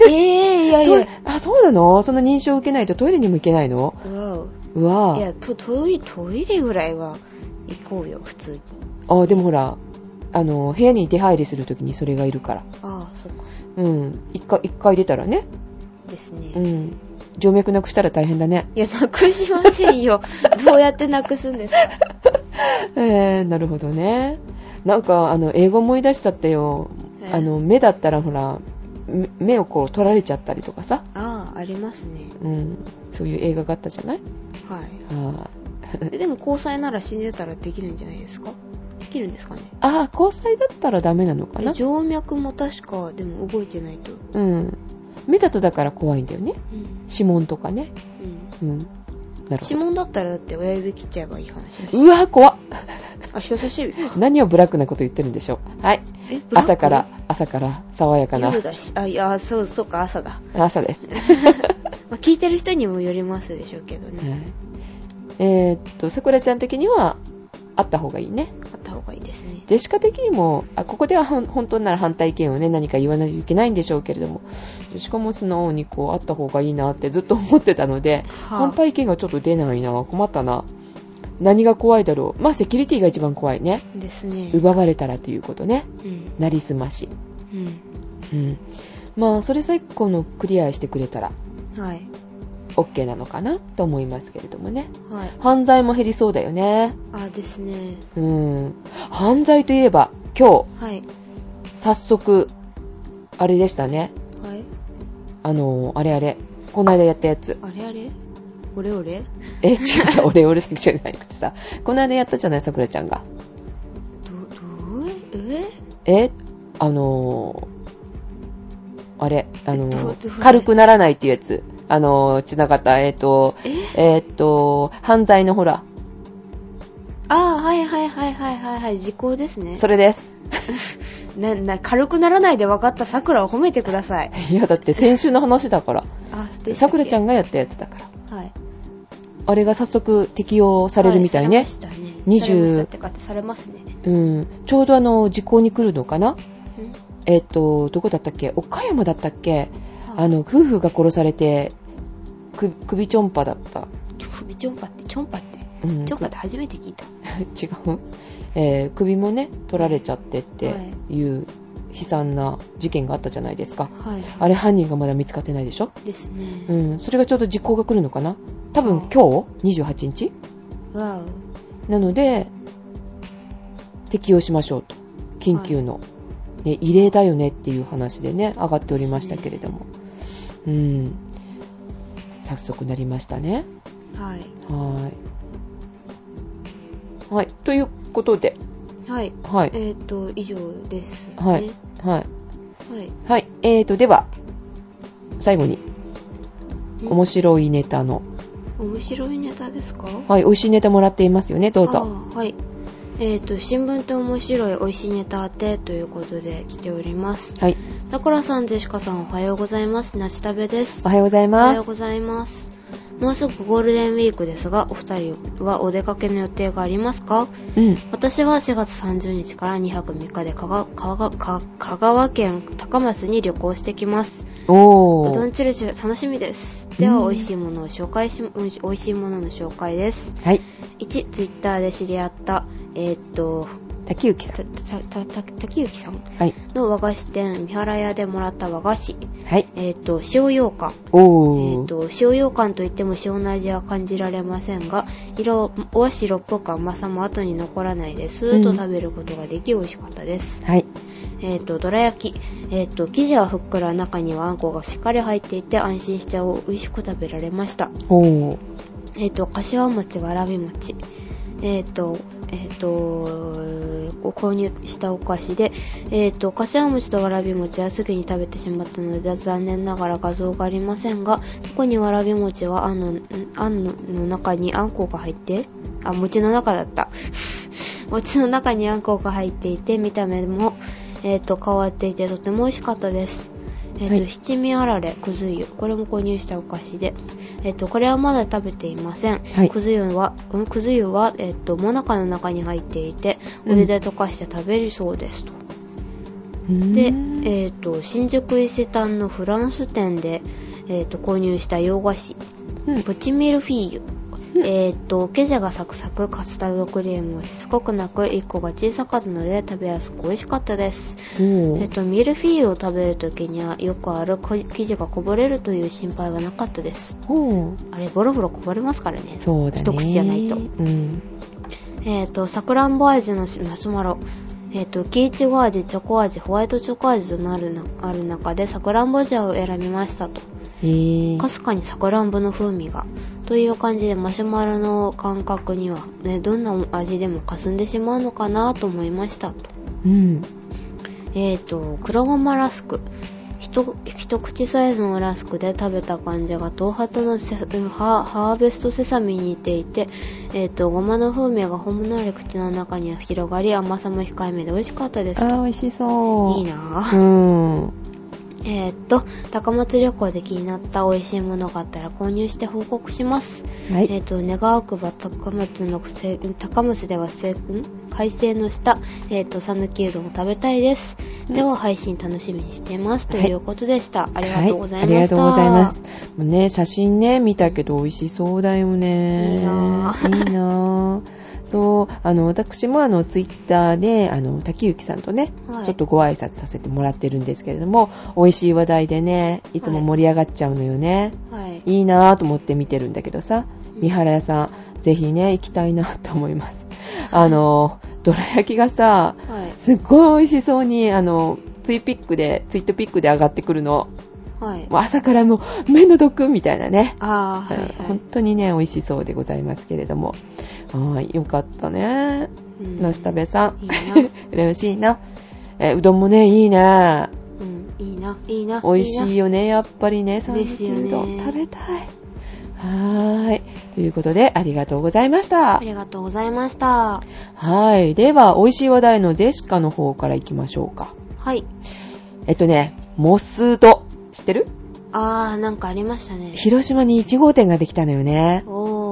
[0.08, 1.06] ええいやいや。
[1.24, 2.02] あ、そうなの？
[2.02, 3.94] その認証を受けないとトイレにも行けないの？
[4.04, 5.18] わうわお。
[5.18, 7.16] いや、トトイトイレぐらいは
[7.68, 8.60] 行こうよ、普通に。
[9.06, 9.76] あ、でもほら、
[10.32, 12.64] あの、部屋に出入りするときにそれがいるから。
[12.82, 13.44] ああ、そっか。
[13.76, 14.18] うん。
[14.34, 15.46] 一回、一回出たらね。
[16.10, 16.52] ですね。
[16.56, 16.92] うん。
[17.40, 18.68] 静脈なくしたら大変だね。
[18.76, 20.20] いや、なくしませんよ。
[20.64, 21.81] どうやってなくすんですか？
[22.96, 24.38] えー、なるほどね。
[24.85, 26.90] なんか、あの、英語思い出しちゃったよ。
[27.22, 28.59] えーあの、目だったらほら、
[29.07, 31.02] 目目をこう取られちゃったりとかさ。
[31.14, 32.20] ああ、ありますね。
[32.42, 32.76] うん。
[33.11, 34.20] そういう映画があったじゃない？
[34.68, 34.81] は
[36.07, 36.18] い。
[36.18, 38.50] でも交際なら死んでたらできるんじゃないですか？
[38.98, 39.62] できるんですかね？
[39.81, 41.70] あー、交際だったらダメなのかな？
[41.70, 44.11] え静脈も確か、でも動いてないと。
[44.35, 44.76] うん。
[45.28, 46.54] 目だとだから怖いんだよね。
[46.72, 47.06] うん。
[47.10, 47.92] 指紋とかね。
[48.62, 48.86] うん。
[49.62, 51.82] 指紋だったらだって親指切っちゃえばいい話。
[51.92, 52.56] うわ、怖っ。
[53.32, 54.12] あ、人差し指か。
[54.18, 55.82] 何をブラックなこと言ってるんでしょう。
[55.82, 56.02] はい。
[56.52, 58.92] 朝から、朝から爽やかな夜だし。
[58.94, 60.40] あ、いや、そう、そうか、朝だ。
[60.54, 61.08] 朝です。
[62.10, 64.30] まあ、聞いてる人にもよりますでしょうけどね。
[64.30, 64.40] はい
[65.40, 67.16] えーっと、さくらちゃん的には、
[67.78, 68.52] あった方がいいね。
[68.74, 69.62] あった方がいいですね。
[69.68, 74.40] ジェシカ的にも、あここでは本当なら反対意見をね、何か言わないといけないんでしょうけれども、
[74.90, 79.92] ジェシカも素直にこう、あった方がいいなってずっと思ってたので、は反対意見がちょっと出ないな。
[79.92, 80.64] 困ったな。
[81.40, 82.42] 何が怖いだろう。
[82.42, 83.80] まあ、セキュリティが一番怖いね。
[83.94, 84.50] ですね。
[84.52, 85.84] 奪われたらということね。
[86.04, 86.32] うん。
[86.40, 87.08] なりすまし。
[87.52, 87.80] うん。
[88.32, 88.58] うん。
[89.16, 91.30] まあ、それさえこのクリアしてくれたら、
[91.76, 92.02] はい。
[92.78, 94.86] OK なのかなと思いますけれどもね。
[95.10, 95.30] はい。
[95.40, 96.94] 犯罪も減りそうだよね。
[97.12, 97.96] あ、ですね。
[98.16, 98.74] うん。
[99.10, 101.02] 犯罪といえば、今日、はい。
[101.74, 102.48] 早速、
[103.36, 104.12] あれでしたね。
[104.42, 104.62] はい。
[105.42, 106.36] あのー、あれあれ。
[106.72, 107.58] この間やったやつ。
[107.62, 108.10] あれあれ？
[108.76, 109.24] オレオレ？
[109.62, 111.54] え、違う違う、俺、俺しかじゃなくてさ。
[111.82, 113.22] この間やったじゃない、さくらちゃんが。
[114.24, 115.50] ど、どう？
[116.04, 116.24] え？
[116.24, 116.30] え、
[116.78, 121.64] あのー、あれ、あのー、軽くならないっていうやつ。
[121.88, 123.55] あのー、ちなかった、えっ、と、
[123.96, 124.14] え？
[124.14, 125.83] えっ、と、犯罪のほら、
[127.29, 128.98] あー、はいはいはいはいはいはい。
[128.98, 129.77] 時効ですね。
[129.77, 130.37] それです。
[131.38, 134.31] な、な、軽くならないで分かった桜を褒めてください。
[134.51, 136.05] いや、だって先週の話だから。
[136.33, 137.24] あ、捨てさくらちゃん。
[137.24, 137.96] んがやったやつだか
[138.31, 138.37] ら。
[138.37, 138.53] はい。
[139.46, 141.57] あれが早速適用されるみたいね。
[141.59, 142.14] はいされましたね。
[142.27, 143.81] 20されましたってかってされますね。
[144.05, 144.46] うん。
[144.66, 146.33] ちょうどあの、時効に来るのかな？
[146.33, 146.38] うん
[147.27, 148.53] えっと、どこだったっけ？
[148.57, 149.53] 岡山だったっけ？
[149.53, 149.68] はい
[150.20, 151.70] あの、夫婦が殺されて、
[152.57, 153.87] く首ちょんぱだった。
[154.38, 155.59] 首チョンパって、チョンパって？
[155.85, 156.04] うん。
[156.07, 157.04] チョンパって初めて聞いた。
[157.38, 157.98] 違う、
[158.57, 160.74] えー首もね取られちゃってっては
[161.09, 161.14] い。
[161.14, 161.46] いう
[161.94, 163.85] 悲惨な事件があったじゃないですか。
[163.85, 164.22] はい。
[164.40, 165.90] あれ犯人がまだ見つかってないでしょ？
[166.04, 166.44] ですね。
[166.68, 166.98] うん。
[166.98, 168.35] それがちょうど実行が来るのかな？
[168.72, 170.33] 多分あ今日？28日？
[170.94, 171.20] わ
[171.88, 172.48] なので
[174.11, 174.96] 適用しましょうと。
[175.38, 176.00] 緊急の、
[176.64, 179.83] ね、異例だよねっていう話でね上がっておりましたけれども、
[180.68, 181.12] うん
[182.42, 183.64] 早速なりましたね
[184.18, 184.22] お。
[184.22, 184.40] はい。
[184.40, 188.57] はーいはいということで
[189.07, 189.33] はい。
[189.42, 190.57] はいえっ、と、以上
[190.88, 191.35] です、ね。
[191.37, 191.70] はい。
[192.04, 192.26] はい。
[192.96, 193.11] はい。
[193.26, 193.48] はい。
[193.62, 194.26] えーと、では、
[195.40, 195.78] 最後に、
[197.02, 198.22] うん面白いネタの、
[198.78, 200.09] 面白いネタですか？
[200.26, 201.98] はい、美味しいネタもらっていますよね、どうぞ。
[202.35, 202.54] あはい。
[203.20, 207.54] えっ、と、新聞って面白い美味しいネタ当てということで来ております。
[207.59, 207.76] はい。
[208.12, 210.16] タコラさん、ジェシカさん、おはようございます。
[210.16, 211.02] なしたべです。
[211.04, 211.76] おはようございおはます。
[211.76, 212.70] ようございます。
[213.20, 217.48] もうすぐゴールデンウィークですが、お二人はお出かけの予定がありますか？
[217.76, 217.98] うん。
[218.12, 220.87] 私は4月30日から2泊3日で香
[221.98, 224.44] 川県高松に旅行してきます。
[224.68, 225.31] おー。
[225.33, 226.88] うどんチルチュ楽ししみです。
[227.00, 230.37] では、美味しいものを紹介し、うん美味しいものの紹介です。
[230.44, 230.61] はい。
[230.98, 233.66] 1、ツイッターで知り合った、えーっと、
[234.06, 234.64] 竹内さ
[235.11, 235.26] た、ん。
[235.26, 236.22] 竹幸さん？
[236.38, 236.54] はい。
[236.74, 239.16] の和菓子店、三原屋でもらった和菓子。
[239.44, 239.66] はい。
[239.76, 240.92] えーっと、塩羊羹。
[240.92, 241.80] えおー。
[241.80, 245.06] ーっと、塩羊羹といっても塩の味は感じられませんが、
[245.37, 250.64] 色、お和白っぽく甘さも後に残らないで、スーッと食べることができ美味しかったです。
[250.64, 250.87] はい。
[251.42, 252.40] えっ、と、どら焼き。
[252.70, 257.90] えっ、と、生地はふっくら中にはあんこがしっかり入っていて安心して美味しく食べられました。
[258.08, 258.58] おー。
[259.20, 260.94] えっ、と、かしわ餅、わらび餅。
[261.61, 262.18] えっ、と、
[262.52, 263.24] えっ、と、
[264.22, 265.72] ご購入したお菓子で、
[266.12, 273.22] えっ、と、かしわ餅とわらび餅はすぐに食べてしまったので残念ながら画像がありませんが、特にわらび餅はあんの、ん
[273.57, 275.68] あんのの中にあんこが入って、
[276.04, 277.09] あ、餅の中だった。
[278.11, 280.74] 餅の中にあんこが入っていて、見た目も、
[281.24, 283.50] えっ、と、変わっていてとても美味しかったです。
[283.98, 285.64] えっ、と、はい七味あられ、くず湯。
[285.64, 287.14] これも購入したお菓子で、
[287.64, 289.40] えっ、と、これはまだ食べていません。
[289.54, 295.52] はいくず湯は、うんくず湯は、えっ、と、もなかの中に入っていて、うんお湯で溶かして食べるそうですと。
[295.52, 300.42] うーんで、えっ、と、新宿伊勢丹のフランス店で、
[300.88, 302.36] えっ、と、購入した洋菓子、
[302.86, 304.17] うんプチミルフィーユ。
[304.58, 311.16] うんえっ、と、生地がサクサク、カスタードクリームはしつこくなく、1個が小さかったので食べやすく美味しかったです。
[311.80, 317.16] えっと、ミルフィーユを食べるときにはよくあるこ生地がこぼれるという心配はなかったです。
[317.92, 319.36] あれ、ボロボロこぼれますからね。
[319.38, 319.80] そうだね。
[319.80, 321.22] 一口じゃないとうん。
[322.04, 324.18] えっ、と、さくらんぼ味のマシュマロ。
[324.72, 330.40] えっ、と、キイチゴ味、チョコ味、ホワイトチョコ味となるなある中で、さくらんぼ味を選びましたと。
[331.38, 333.06] かすかにさくらんぼの風味が。
[333.48, 339.70] という感じで、マシュマロの感覚には、ね、どんな味でも霞んでしまうのかなと思いましたと。
[340.04, 340.44] うん。
[341.34, 343.00] えっ、と、黒ごまラスク。
[343.58, 350.08] ひと一口サイズのラスクで食べた感じが東ハトのセハハーベストセサミに似ていて、
[350.52, 355.48] えっ、と、ごまの風味がほんのり口の中に広がり、甘さも控えめで美味しかったですあ。
[355.62, 356.58] 美味しそう。
[356.58, 357.16] いいなうぁ。
[357.18, 357.92] ん。
[358.64, 363.64] えっ、と、高松旅行で気になった美味しいものがあったら購入して報告します。
[363.92, 364.08] はい。
[364.10, 367.56] えっ、と、願わくば高松のせ、高松ではせ、ん？
[368.10, 368.98] 海星の下、
[369.30, 371.16] えっ、と、さぬきうどんを食べたいです。
[371.20, 373.26] うんでは、配信楽しみにしています。
[373.26, 374.28] とはいいうことでした。
[374.34, 375.14] ありがとうございました。
[375.14, 376.02] はい、ありがとうございます。
[376.02, 379.56] もうね、写真ね、見たけど美味しそうだよね。
[379.56, 381.38] いいなぁいいなぁ
[381.68, 391.33] そう、あの、私もあの、ツイッターで、あの、竹幸さんとね、はいちょっとご挨拶させてもらってるんですけれども、美味しい話題でね、いつも盛り上がっちゃうのよね。
[391.50, 391.83] はい。
[391.87, 393.64] いいなぁと思って見てるんだけどさ、
[394.00, 396.87] 三原屋さん、ぜひね、行きたいなと思います。
[397.31, 399.81] あの、どら焼きがさ、はい。
[399.81, 404.09] すっごい美味しそうに、あの、ツイピックで、ツイートピックで上がってくるの。
[404.61, 404.87] はい。
[404.90, 407.14] 朝からもう、目の毒みたいなね。
[407.20, 410.34] はい、うんは本当にね、美味しそうでございますけれども。
[410.93, 412.49] はい、よかったね。
[412.80, 412.84] い。
[412.84, 413.84] うんのしたべさん。
[413.84, 414.28] いいな。
[414.53, 415.18] 嬉しいな。
[415.78, 417.28] え、うどんもね、いいね。
[417.99, 418.80] うん、いいな、いいな。
[418.82, 419.45] 美味しいよ。
[419.45, 421.82] よね、やっぱりね、讃岐うどん食べたい。
[422.78, 423.62] はーい。
[423.95, 425.80] ということで、ありがとうございましたあ。
[425.82, 427.22] りがとうございました。
[427.55, 428.14] はい。
[428.14, 431.12] では、美味しい話題のジェシカの方から行きましょうか。
[431.39, 431.64] はい。
[432.47, 434.03] えっとね、モスド。
[434.32, 434.66] 知ってる？
[435.11, 436.51] あー、なんかありましたね。
[436.55, 438.62] 広島に1号店ができたのよね。
[438.66, 439.07] おー。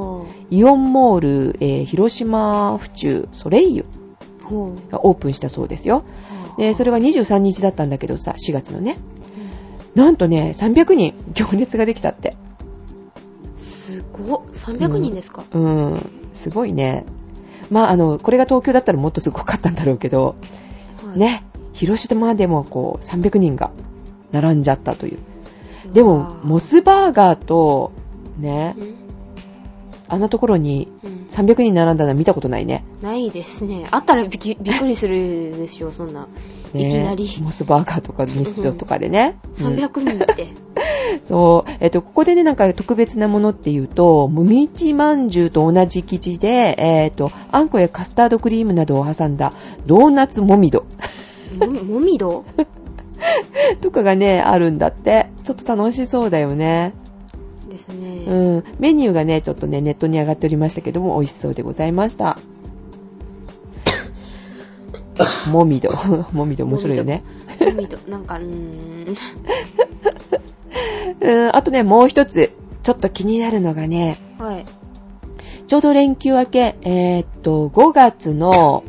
[0.50, 3.84] イオンモール、えー広島府中ソレイユ。
[4.90, 6.04] がオープンしたそうですよ。
[6.56, 8.98] で、それが23日だったんだけどさ、4月のね。
[9.40, 9.46] うん
[9.96, 12.36] なんとね、300人行列ができたって。
[13.56, 14.40] すごっ。
[14.52, 17.06] 300人ですか、うん、すごいね。
[17.70, 20.36] まあ、あの、これが東京だったらもっとすごかったんだろうけど、
[21.02, 21.18] はい。
[21.18, 23.70] ね、広島でもこう、300人が
[24.32, 25.18] 並んじゃったという。
[25.94, 27.92] でも、モスバーガーと、
[28.38, 29.05] ねう、ん
[30.08, 31.26] あんなところにうん。
[31.28, 32.84] 300人並んだのは見たことないね。
[33.02, 33.86] ないですね。
[33.90, 36.28] あったらびびっくりするでしょ、そんな。
[36.72, 37.28] ねいきなり。
[37.40, 39.38] モスバーガーとかミストとかでね。
[39.58, 40.48] うん300人って。
[41.22, 41.70] そう。
[41.80, 49.52] えっと、ここでね、なんか特別なものっていうと、もみちまんじゅうと同じ生地で、えっと、あんこやカスタードクリームなどを挟んだ
[49.86, 50.86] ドーナツもみど
[51.58, 52.44] も、もみど？
[53.80, 55.28] とかがね、あるんだって。
[55.42, 56.92] ちょっと楽しそうだよね。
[57.76, 58.24] ですね。
[58.26, 58.64] うん。
[58.78, 62.38] メニューがね、ちょっとね、ネットに上がっておりましたけども、美味しそうでございました。
[65.48, 65.90] もみど。
[66.32, 67.22] もみど面白いよね。
[67.60, 67.98] もみど。
[68.08, 69.16] なんか、うーん。
[71.20, 72.52] うん、あとね、もう一つ、
[72.82, 74.66] ちょっと気になるのがね、はい。
[75.66, 78.84] ちょうど連休明け、えーっと、5月の、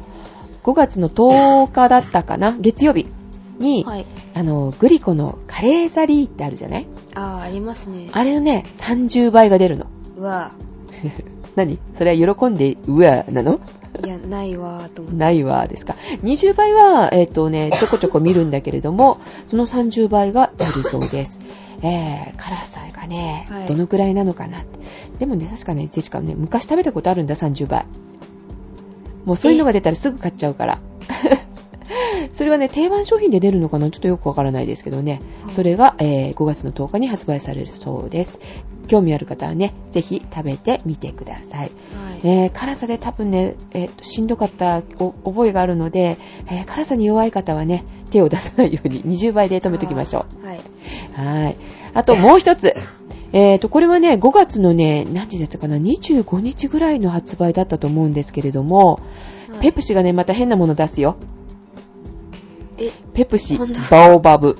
[0.64, 3.08] 5月の10日だったかな月曜日
[3.60, 4.05] に、はい。
[4.34, 6.88] あの、グリコのカレーザリーってあるじゃない？
[7.16, 8.10] あー、ありますね。
[8.12, 9.86] あれのね、30倍が出るの。
[10.18, 10.51] うわ
[11.55, 11.80] 何？
[11.93, 13.60] それは喜んで、うわ、なの？
[14.05, 15.18] いや、ないわーと思って。
[15.20, 15.95] ないわ、ですか。
[16.24, 21.39] 20倍は、えーっとね、ちょこちょこ見るんだけれども、その30倍が出るそうです。
[21.82, 24.80] えー、辛さがね、はいどのくらいなのかなって。
[25.20, 27.86] でもね、確かね、ジェシカね、昔食べたことあるんだ、30倍。
[29.26, 30.80] もうそういうのが出たらすぐ買っちゃうから。
[32.34, 35.22] それはね、定番商品で出るのかなちょっとよくわからないですけどね。
[35.44, 38.40] はいそれが、えー5月の10日に発売されるそうです。
[38.88, 41.60] 興味ある方はね、ぜひ食べてみてください。
[41.60, 41.72] はい。
[42.24, 46.18] えー辛さで多分ね、えーとしんどかったお覚えがあるので、
[46.48, 50.46] えー辛さに弱い方はね、手を出さないように20倍で止めときましょう。
[50.46, 50.58] はい。
[50.58, 50.62] う。
[51.20, 51.58] はい。
[51.94, 52.74] あともう一つ。
[53.34, 59.02] えーと、これはね、5月のね、何時だったかな、25日ぐらいの発売だったと思うんですけれども、はい
[59.60, 61.16] ペプシがね、また変なもの出すよ。
[62.80, 63.58] え、ペプシ
[63.90, 64.58] バオバブ。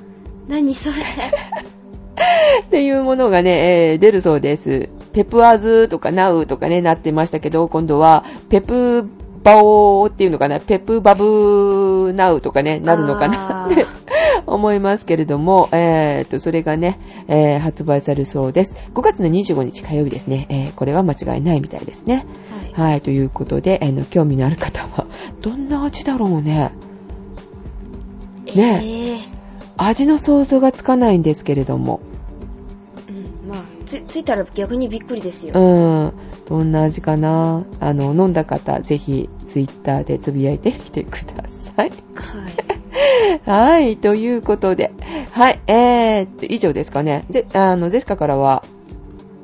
[0.48, 4.88] 何それっていうものがね、えー出るそうです。
[5.12, 9.08] ペプアズとかナウとかね、なってましたけど、今度は、ペプ
[9.44, 13.66] バオっていうのかな、ペプバブナウとかね、なるのかな？
[13.66, 13.84] って
[14.46, 16.98] 思いますけれども、えーと、それがね、
[17.28, 18.76] えー発売されるそうです。
[18.94, 20.46] 5月の25日火曜日ですね。
[20.48, 22.26] えーこれは間違いないみたいですね。
[22.74, 22.90] はい。
[22.92, 25.06] はい、ということで、あの、興味のある方は、
[25.40, 26.72] どんな味だろうね。
[28.54, 29.38] ねえー
[29.80, 32.00] 味の想像がつかないんですけれども。
[33.08, 35.54] うん、まあ、つ、ついたら逆にびっくりですよ。
[35.54, 35.58] う
[36.08, 36.12] ん。
[36.48, 41.90] どんな味かなあの、飲んだ方、ぜひ、ツイッターでつぶやいてみてください。
[41.90, 43.38] はい。
[43.46, 44.90] はい、ということで。
[45.30, 47.24] はい、えー以上ですかね。
[47.30, 48.64] ぜ、あの、ゼシカからは、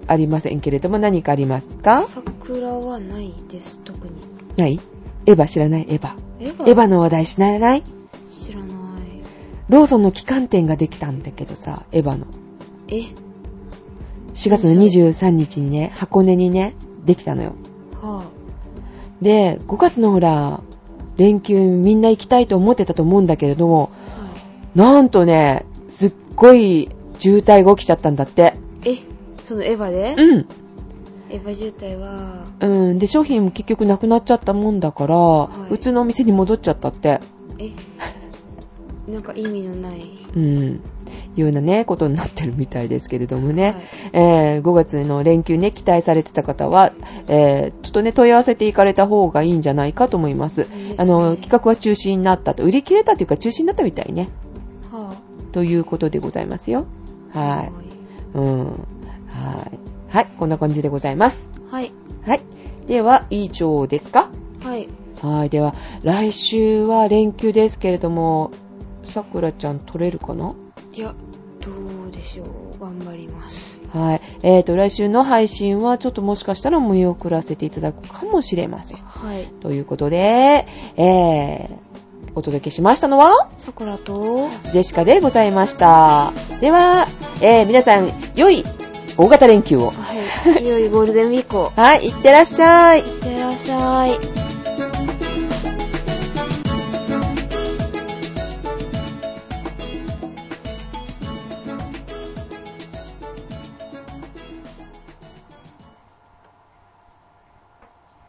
[0.09, 2.03] ありませんけれども、何かありますか？
[2.09, 4.15] 桜はないです、特に。
[4.57, 4.81] ない？
[5.27, 5.87] エヴァ知らない？
[5.89, 6.15] エヴァ。
[6.41, 6.69] エヴァ？
[6.71, 7.83] エヴァの話題知らない？
[8.29, 8.74] 知らない。
[9.69, 12.27] ローソンの旗艦店ができたんだけどさ、エヴァの。
[12.89, 13.03] え
[14.35, 17.55] ？4月の23日にね、箱根にね、できたのよ。
[18.01, 18.25] は
[19.23, 20.61] で、5月のほら、
[21.17, 23.91] 連休みんな行きたいと思ってたと思うんだけれども、
[24.77, 24.81] あ。
[24.81, 28.55] はなんとね、すっごい渋滞が起きちゃったんだって。
[28.85, 28.91] い。
[28.91, 28.99] え、
[29.45, 30.23] そのエヴァで？
[30.23, 30.47] うん。
[31.31, 32.99] エヴァ渋滞は、うん。
[32.99, 37.21] で、商品も結局なくなっちゃったもんだから、はい普通のお店に戻っちゃったって。
[37.59, 37.71] え、
[39.09, 40.01] なんか意味のない。
[40.35, 40.43] うん。
[40.43, 40.81] い
[41.37, 43.63] うようなね、ことになってるみたいですけれどもね。
[43.63, 43.75] はい
[44.13, 46.93] えー5月の連休ね、期待されてた方は、
[47.29, 50.63] えーちょっとね、問い合わせていかれた方がいいんじゃないかと思います。
[50.63, 52.65] ですねあの、企画は中止になったと。
[52.65, 54.29] 売り切れたというか中止になったみたいね。
[54.91, 55.15] は
[55.53, 56.87] ということでございますよ。
[57.35, 57.39] あ。
[57.39, 57.73] はい。
[58.35, 58.65] うん。
[58.65, 59.79] はい。
[60.09, 60.27] はい。
[60.39, 61.51] こんな感じでございます。
[61.71, 61.93] はい。
[62.27, 62.41] はい。
[62.87, 64.31] では、以上ですか？
[64.63, 64.89] はい。
[65.23, 65.49] はい。
[65.51, 68.51] では、来週は連休ですけれども、
[69.05, 70.55] さくらちゃん取れるかな？
[70.93, 71.15] いや、
[71.61, 71.71] ど
[72.09, 72.81] うでしょう。
[72.81, 73.81] 頑張ります。
[73.93, 74.21] はい。
[74.43, 78.99] えーと、来週の配信はちょっともしかしたら見送らせていただくかもしれません。
[78.99, 79.47] はい。
[79.61, 86.33] ということで、えー、お届けしましたのは、さくらと、ジェシカでございました。
[86.61, 87.07] では、
[87.41, 88.65] えー、皆さん、良い
[89.17, 89.91] 大型連休を。
[89.91, 89.95] は
[90.59, 90.65] い。
[90.65, 91.73] いよいよゴールデンウィークを。
[91.77, 93.01] はい、いってらっしゃい。
[93.01, 94.44] いってらっしゃい。